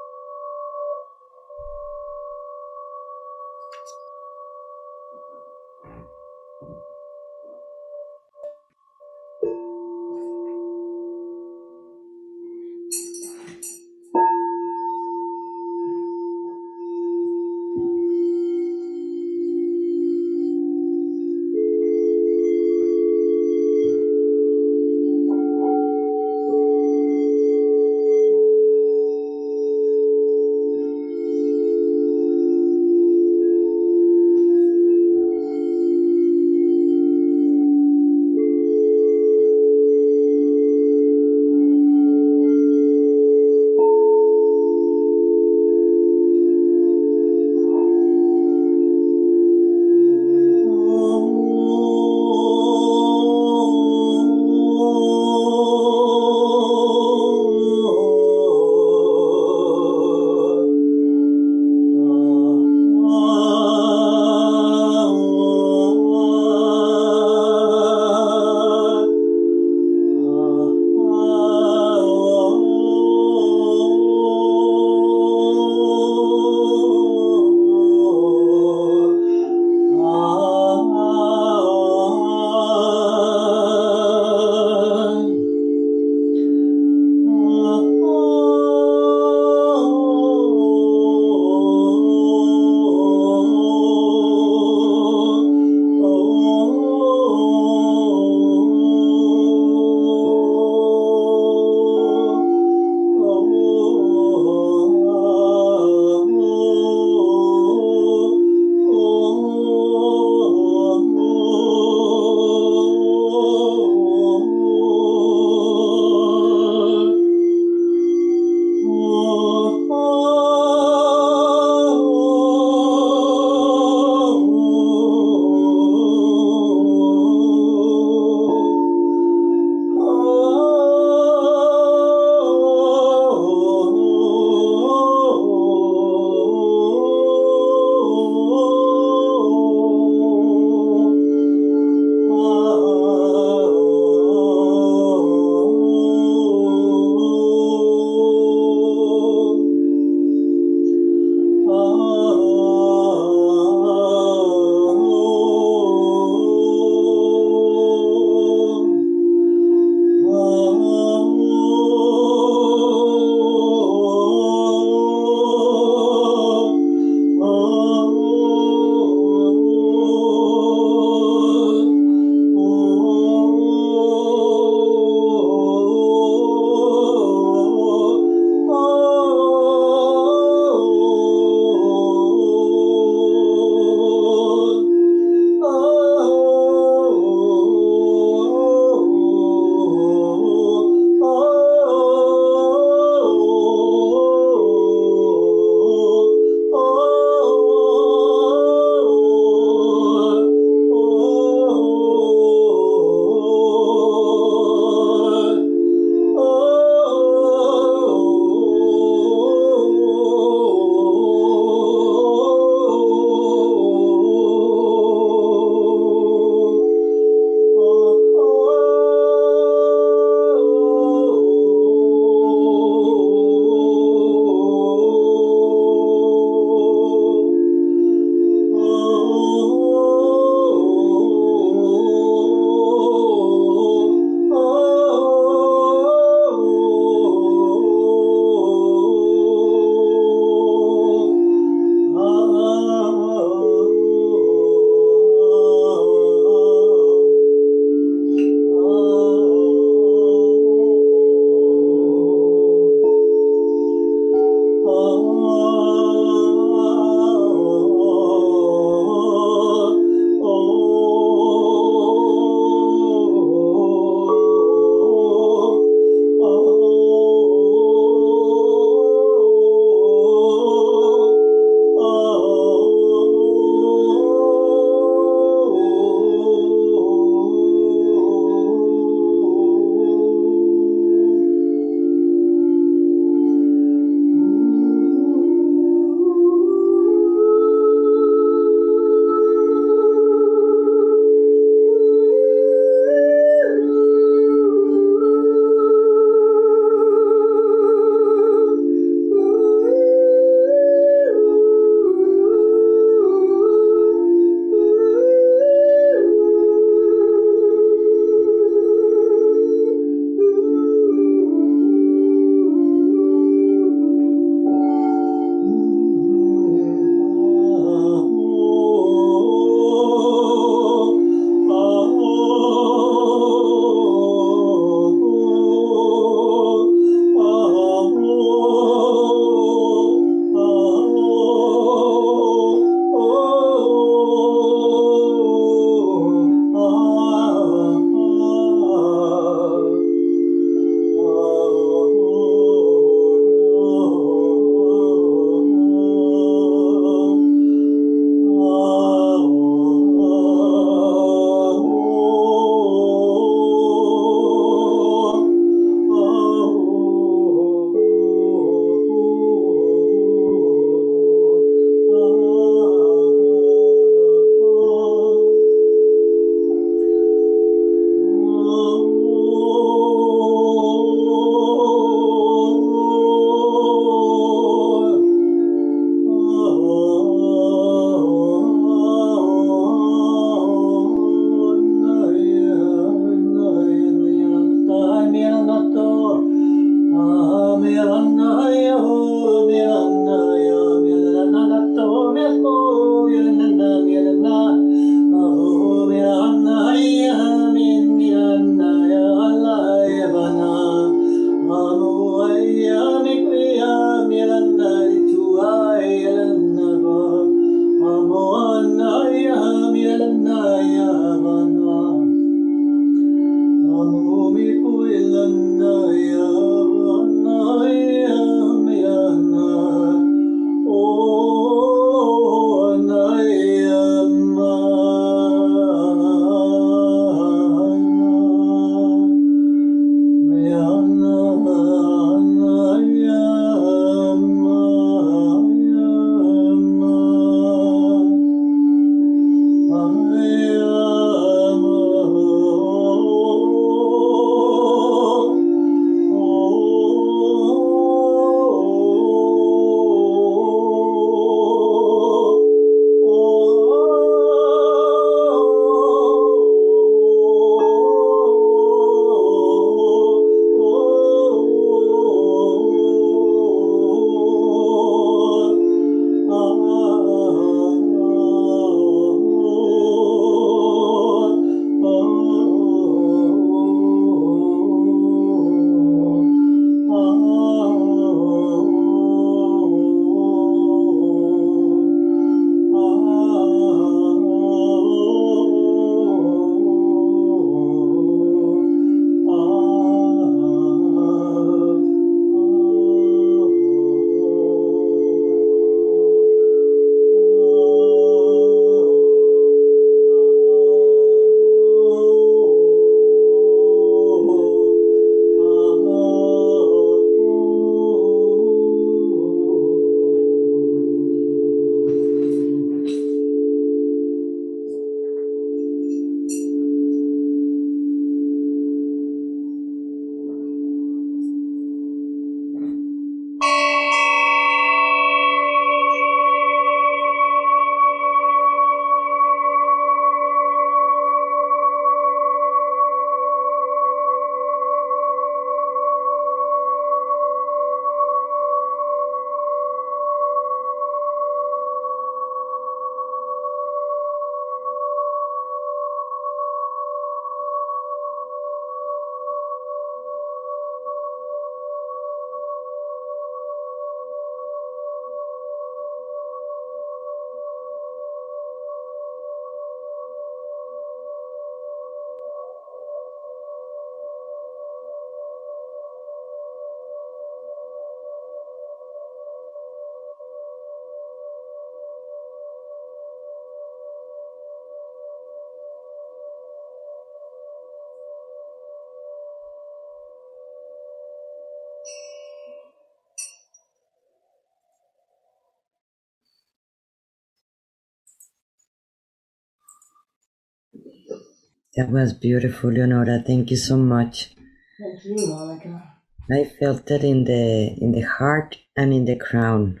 [592.02, 593.44] That was beautiful, Leonora.
[593.46, 594.56] Thank you so much.
[595.00, 596.02] Thank you, Monica.
[596.50, 600.00] I felt it in the in the heart and in the crown.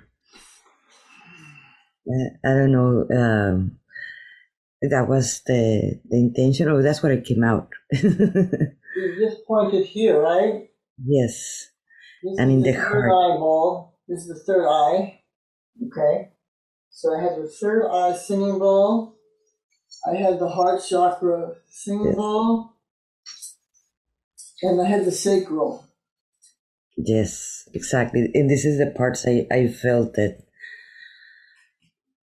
[2.04, 3.06] Uh, I don't know.
[3.16, 3.78] Um,
[4.82, 7.70] that was the the intention, or that's what it came out.
[7.92, 10.68] You just pointed here, right?
[10.98, 11.70] yes,
[12.24, 13.12] This And in the the third heart.
[13.12, 13.96] eyeball.
[14.08, 15.20] This is the third eye.
[15.86, 16.32] Okay.
[16.90, 19.14] So I have the third eye singing bowl.
[20.06, 22.76] I had the heart chakra singing Yes.
[24.62, 25.84] And I had the sacral.
[26.96, 28.30] yes, exactly.
[28.34, 30.38] And this is the parts I I felt that.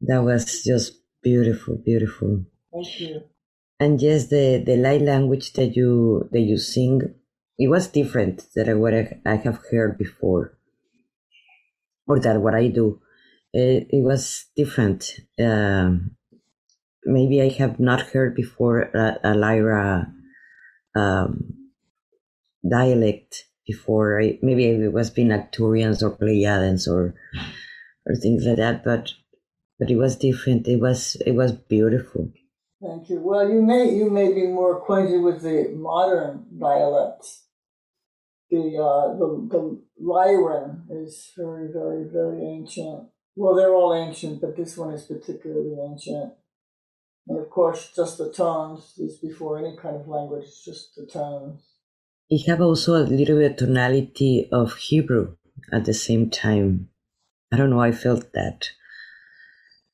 [0.01, 2.45] That was just beautiful, beautiful.
[2.71, 3.21] Thank you.
[3.79, 7.01] And yes, the the light language that you that you sing,
[7.57, 10.57] it was different than what I, I have heard before,
[12.07, 13.01] or that what I do.
[13.53, 15.19] It, it was different.
[15.39, 16.15] Um,
[17.05, 20.11] maybe I have not heard before a, a Lyra
[20.95, 21.53] um,
[22.67, 24.21] dialect before.
[24.21, 27.15] I, maybe it was been Arcturians or Pleiadians or
[28.05, 29.13] or things like that, but
[29.77, 30.67] but it was different.
[30.67, 32.31] It was it was beautiful.
[32.81, 33.19] Thank you.
[33.21, 37.45] Well, you may you may be more acquainted with the modern dialects.
[38.49, 43.09] The uh, the the Lyran is very very very ancient.
[43.35, 46.33] Well, they're all ancient, but this one is particularly ancient.
[47.29, 50.47] And of course, just the tones is before any kind of language.
[50.65, 51.61] Just the tones.
[52.31, 55.35] It have also a little bit tonality of Hebrew
[55.71, 56.89] at the same time.
[57.53, 57.81] I don't know.
[57.81, 58.69] I felt that.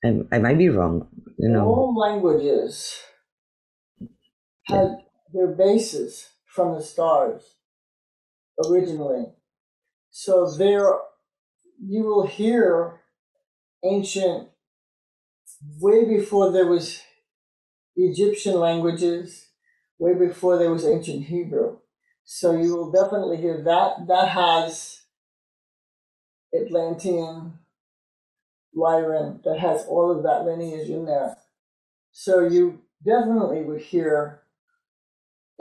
[0.04, 1.10] I, I might be wrong.
[1.38, 1.66] You know.
[1.66, 2.96] All languages
[4.64, 5.00] had
[5.34, 7.44] their bases from the stars
[8.66, 9.26] originally.
[10.12, 11.00] So there
[11.86, 13.02] you will hear
[13.84, 14.48] ancient
[15.82, 17.02] way before there was
[17.96, 19.48] Egyptian languages,
[20.00, 21.78] way before there was ancient Hebrew.
[22.24, 25.02] So you will definitely hear that that has
[26.54, 27.60] Atlantean,
[28.76, 31.38] Lyran, that has all of that lineage in there.
[32.12, 34.42] So you definitely would hear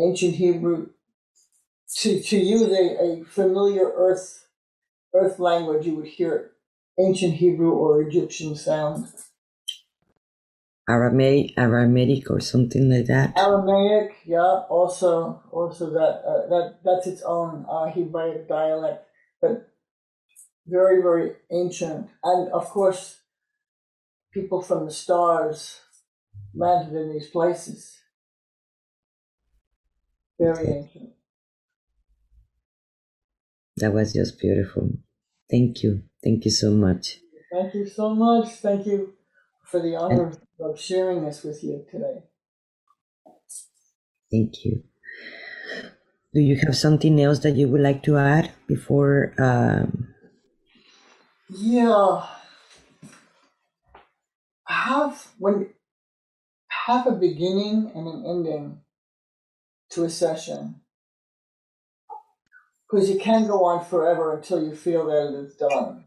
[0.01, 0.89] ancient Hebrew
[1.99, 4.45] to, to use a, a familiar earth
[5.15, 6.51] earth language, you would hear
[6.99, 9.07] ancient Hebrew or Egyptian sound.
[10.89, 13.33] Aramaic, Aramaic, or something like that.
[13.39, 19.07] Aramaic, yeah, also also that uh, that that's its own uh, Hebraic dialect,
[19.41, 19.73] but
[20.67, 23.21] very very ancient, and of course,
[24.33, 25.81] people from the stars
[26.55, 27.97] landed in these places.
[30.39, 31.11] Very ancient.
[33.79, 34.91] That was just beautiful.
[35.51, 36.03] Thank you.
[36.23, 37.21] Thank you so much.
[37.53, 38.49] Thank you so much.
[38.57, 39.15] Thank you
[39.65, 42.23] for the honor of sharing this with you today.
[44.31, 44.85] Thank you.
[46.35, 49.33] Do you have something else that you would like to add before?
[49.39, 50.15] Um,
[51.49, 52.27] Yeah.
[54.67, 55.73] Have when
[56.69, 58.83] have a beginning and an ending
[59.91, 60.83] to a session.
[62.89, 66.05] Because you can go on forever until you feel that it is done.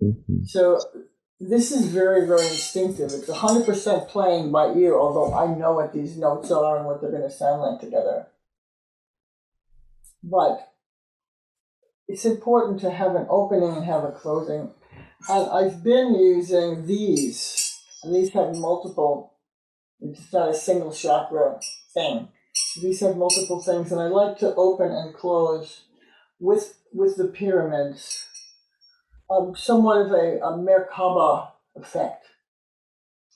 [0.00, 0.44] mhm.
[0.44, 0.80] So
[1.40, 3.12] this is very, very instinctive.
[3.12, 7.10] It's 100% playing by ear, although I know what these notes are and what they're
[7.10, 8.26] going to sound like together.
[10.22, 10.72] But
[12.08, 14.70] it's important to have an opening and have a closing.
[15.28, 19.34] And I've been using these, and these have multiple,
[20.00, 21.60] it's not a single chakra
[21.92, 22.28] thing.
[22.80, 25.82] These have multiple things, and I like to open and close
[26.38, 28.25] with with the pyramids
[29.30, 32.26] um, somewhat of a, a Merkaba effect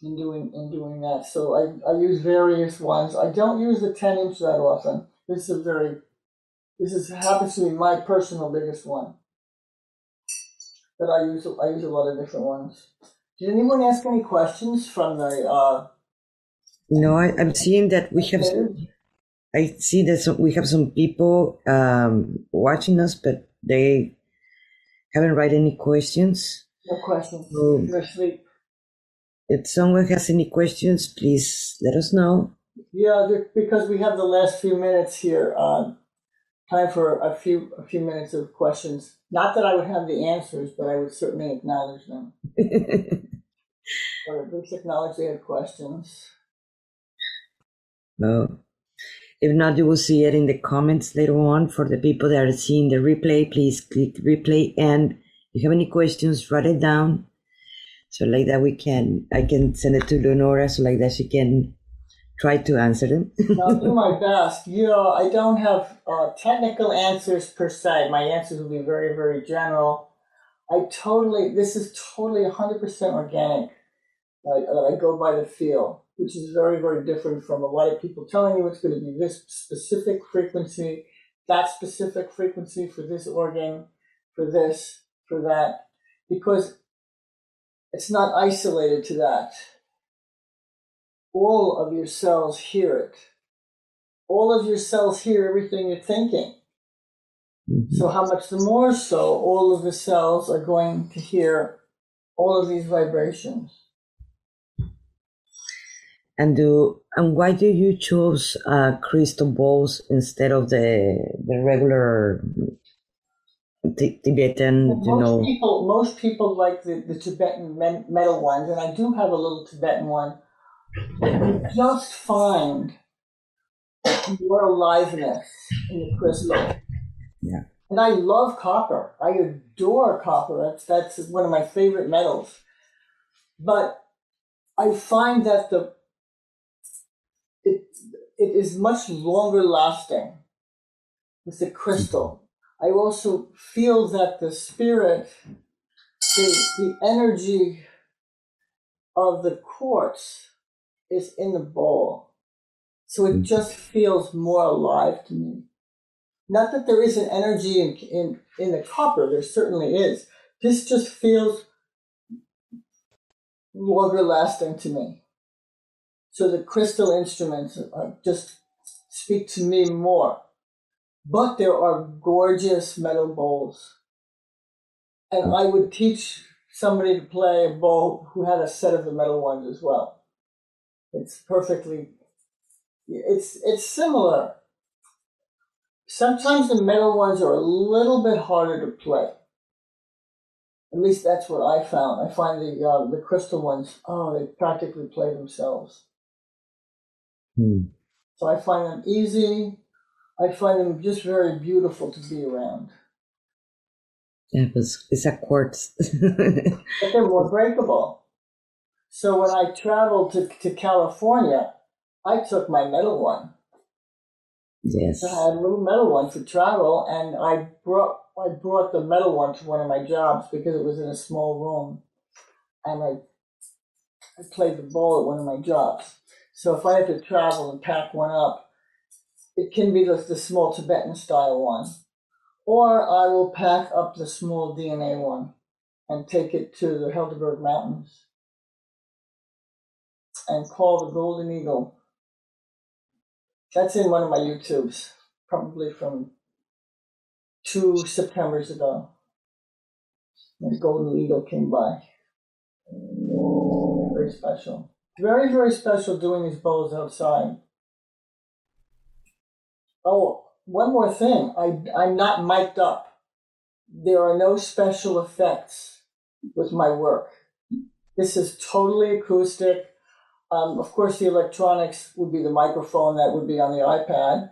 [0.02, 1.26] in doing in doing that.
[1.26, 3.16] So I, I use various ones.
[3.16, 5.06] I don't use the ten inch that often.
[5.28, 5.96] This is a very
[6.78, 9.14] this is happens to be my personal biggest one.
[10.98, 12.88] But I use I use a lot of different ones.
[13.38, 15.88] Did anyone ask any questions from the uh
[16.88, 18.44] No, I, I'm seeing that we have.
[19.54, 24.16] I see that some, we have some people um, watching us, but they
[25.12, 26.66] haven't write any questions.
[26.86, 27.46] no questions?
[27.50, 27.84] No.
[27.86, 28.44] You're asleep.
[29.48, 32.54] If someone has any questions, please let us know.
[32.92, 35.54] Yeah, because we have the last few minutes here.
[35.58, 35.92] Uh,
[36.70, 39.16] time for a few a few minutes of questions.
[39.30, 42.32] Not that I would have the answers, but I would certainly acknowledge them.
[44.28, 46.26] Or at least acknowledge they had questions.
[48.18, 48.60] no.
[49.40, 51.68] If not, you will see it in the comments later on.
[51.68, 54.74] For the people that are seeing the replay, please click replay.
[54.76, 55.12] And
[55.54, 57.26] if you have any questions, write it down.
[58.10, 61.28] So like that we can, I can send it to Leonora so like that she
[61.28, 61.74] can
[62.40, 63.32] try to answer them.
[63.62, 64.66] I'll do my best.
[64.66, 68.08] You know, I don't have uh, technical answers per se.
[68.10, 70.08] My answers will be very, very general.
[70.70, 73.70] I totally, this is totally 100% organic.
[74.46, 78.02] I, I go by the feel, which is very, very different from a lot of
[78.02, 81.06] people telling you it's going to be this specific frequency,
[81.48, 83.86] that specific frequency for this organ,
[84.36, 85.86] for this, for that,
[86.28, 86.76] because
[87.94, 89.52] it's not isolated to that.
[91.32, 93.16] All of your cells hear it.
[94.28, 96.54] All of your cells hear everything you're thinking.
[97.68, 97.94] Mm-hmm.
[97.94, 101.78] So, how much the more so, all of the cells are going to hear
[102.36, 103.89] all of these vibrations.
[106.40, 112.42] And do and why do you choose uh, crystal balls instead of the the regular
[113.84, 114.88] Tibetan?
[114.88, 119.12] Well, you know, people most people like the, the Tibetan metal ones, and I do
[119.12, 120.38] have a little Tibetan one.
[121.20, 122.94] You just find
[124.40, 125.46] more aliveness
[125.90, 126.56] in the crystal.
[127.42, 127.64] Yeah.
[127.90, 129.14] And I love copper.
[129.20, 130.70] I adore copper.
[130.70, 132.60] That's that's one of my favorite metals.
[133.58, 134.02] But
[134.78, 135.99] I find that the
[138.40, 140.32] it is much longer lasting
[141.44, 142.48] with the crystal.
[142.80, 145.30] I also feel that the spirit,
[146.36, 147.84] the, the energy
[149.14, 150.52] of the quartz
[151.10, 152.32] is in the bowl.
[153.06, 155.64] So it just feels more alive to me.
[156.48, 160.26] Not that there isn't energy in, in, in the copper, there certainly is.
[160.62, 161.66] This just feels
[163.74, 165.22] longer lasting to me.
[166.30, 167.78] So the crystal instruments
[168.24, 168.56] just
[169.08, 170.40] speak to me more.
[171.26, 173.98] But there are gorgeous metal bowls.
[175.30, 179.12] And I would teach somebody to play a bowl who had a set of the
[179.12, 180.22] metal ones as well.
[181.12, 182.10] It's perfectly,
[183.08, 184.54] it's, it's similar
[186.12, 189.28] Sometimes the metal ones are a little bit harder to play.
[190.92, 192.28] At least that's what I found.
[192.28, 196.06] I find the uh, the crystal ones, oh, they practically play themselves.
[197.56, 197.82] Hmm.
[198.36, 199.78] So I find them easy.
[200.38, 202.90] I find them just very beautiful to be around.
[204.52, 205.92] Yeah, it's, it's a quartz.
[206.20, 208.22] but they're more breakable.
[209.10, 211.74] So when I traveled to, to California,
[212.24, 213.54] I took my metal one
[214.82, 215.22] Yes.
[215.22, 219.36] I had a little metal one for travel, and I brought I brought the metal
[219.36, 222.02] one to one of my jobs because it was in a small room,
[222.84, 226.19] and I I played the ball at one of my jobs.
[226.60, 228.68] So if I had to travel and pack one up,
[229.56, 231.86] it can be the, the small Tibetan style one,
[232.66, 235.54] or I will pack up the small DNA one
[236.10, 238.26] and take it to the Helderberg Mountains
[240.48, 241.96] and call the Golden Eagle
[243.74, 245.12] that's in one of my YouTubes,
[245.48, 246.32] probably from
[247.64, 249.08] two Septembers ago.
[250.60, 252.02] The golden eagle came by.
[254.12, 254.89] Very special.
[255.18, 257.56] Very, very special doing these bowls outside.
[260.04, 261.54] Oh, one more thing.
[261.58, 263.18] I, I'm not mic'd up.
[263.92, 266.02] There are no special effects
[266.54, 267.30] with my work.
[268.16, 269.86] This is totally acoustic.
[270.50, 274.50] Um, of course, the electronics would be the microphone that would be on the iPad.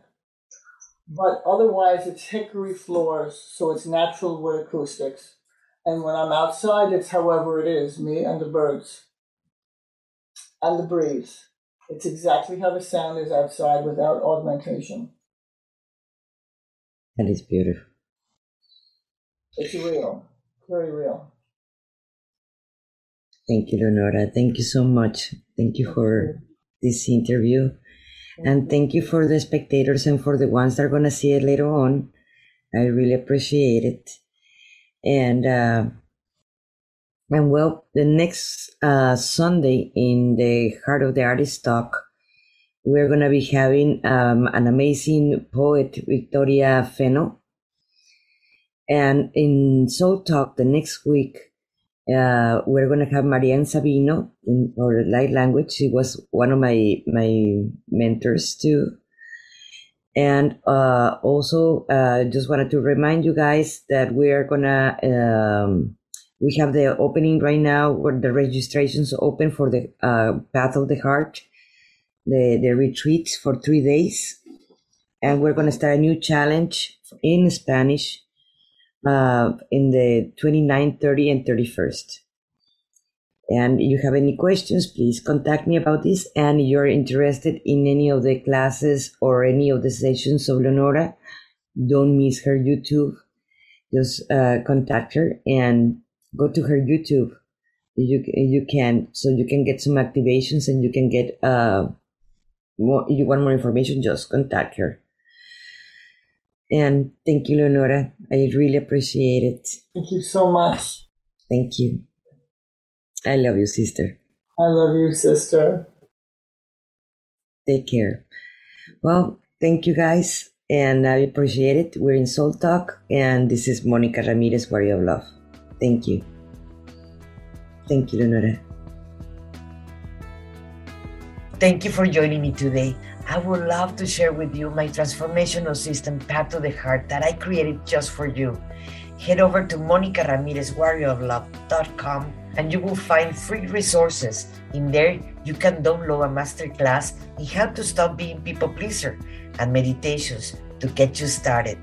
[1.09, 5.37] But otherwise, it's hickory floors, so it's natural wood acoustics.
[5.87, 9.07] And when I'm outside, it's however it is me and the birds
[10.63, 11.49] and the breeze.
[11.89, 15.11] It's exactly how the sound is outside without augmentation.
[17.17, 17.83] That is beautiful.
[19.57, 20.25] It's real,
[20.69, 21.33] very real.
[23.49, 24.31] Thank you, Leonora.
[24.33, 25.35] Thank you so much.
[25.57, 26.43] Thank you for
[26.83, 27.71] this interview.
[28.45, 31.33] And thank you for the spectators and for the ones that are going to see
[31.33, 32.11] it later on.
[32.73, 34.11] I really appreciate it.
[35.03, 35.85] And, uh,
[37.31, 42.05] and well, the next uh, Sunday in the Heart of the Artist talk,
[42.85, 47.37] we're going to be having um, an amazing poet, Victoria Feno.
[48.89, 51.37] And in Soul Talk the next week,
[52.09, 55.73] uh, we're going to have Marianne Sabino in our light language.
[55.73, 58.97] She was one of my my mentors too.
[60.17, 65.98] And uh, also, uh, just wanted to remind you guys that we are gonna um,
[66.41, 70.89] we have the opening right now where the registrations open for the uh, Path of
[70.89, 71.43] the Heart,
[72.27, 74.39] the the retreat for three days,
[75.23, 78.23] and we're gonna start a new challenge in Spanish
[79.07, 82.21] uh, in the 29th, 30, and 31st.
[83.51, 86.29] And if you have any questions, please contact me about this.
[86.37, 90.59] And if you're interested in any of the classes or any of the sessions of
[90.59, 91.17] Leonora,
[91.89, 93.15] don't miss her YouTube.
[93.93, 96.03] Just uh, contact her and
[96.39, 97.33] go to her YouTube.
[97.97, 101.89] You you can so you can get some activations and you can get uh
[102.79, 103.05] more.
[103.09, 104.03] You want more information?
[104.03, 105.01] Just contact her.
[106.71, 108.13] And thank you, Leonora.
[108.31, 109.69] I really appreciate it.
[109.95, 111.07] Thank you so much.
[111.49, 112.05] Thank you.
[113.27, 114.19] I love you, sister.
[114.59, 115.89] I love you, sister.
[117.67, 118.27] Take care.
[119.03, 121.97] Well, thank you guys, and I appreciate it.
[121.97, 125.38] We're in Soul Talk, and this is Monica Ramirez, Warrior of Love.
[125.81, 126.23] Thank you.
[127.89, 128.61] Thank you, Lenore.
[131.59, 132.95] Thank you for joining me today.
[133.29, 137.25] I would love to share with you my transformational system, Path to the Heart, that
[137.25, 138.57] I created just for you.
[139.19, 144.47] Head over to monicaramirezwarrioroflove.com and you will find free resources.
[144.73, 149.19] In there, you can download a masterclass in how to stop being people pleaser
[149.59, 151.79] and meditations to get you started.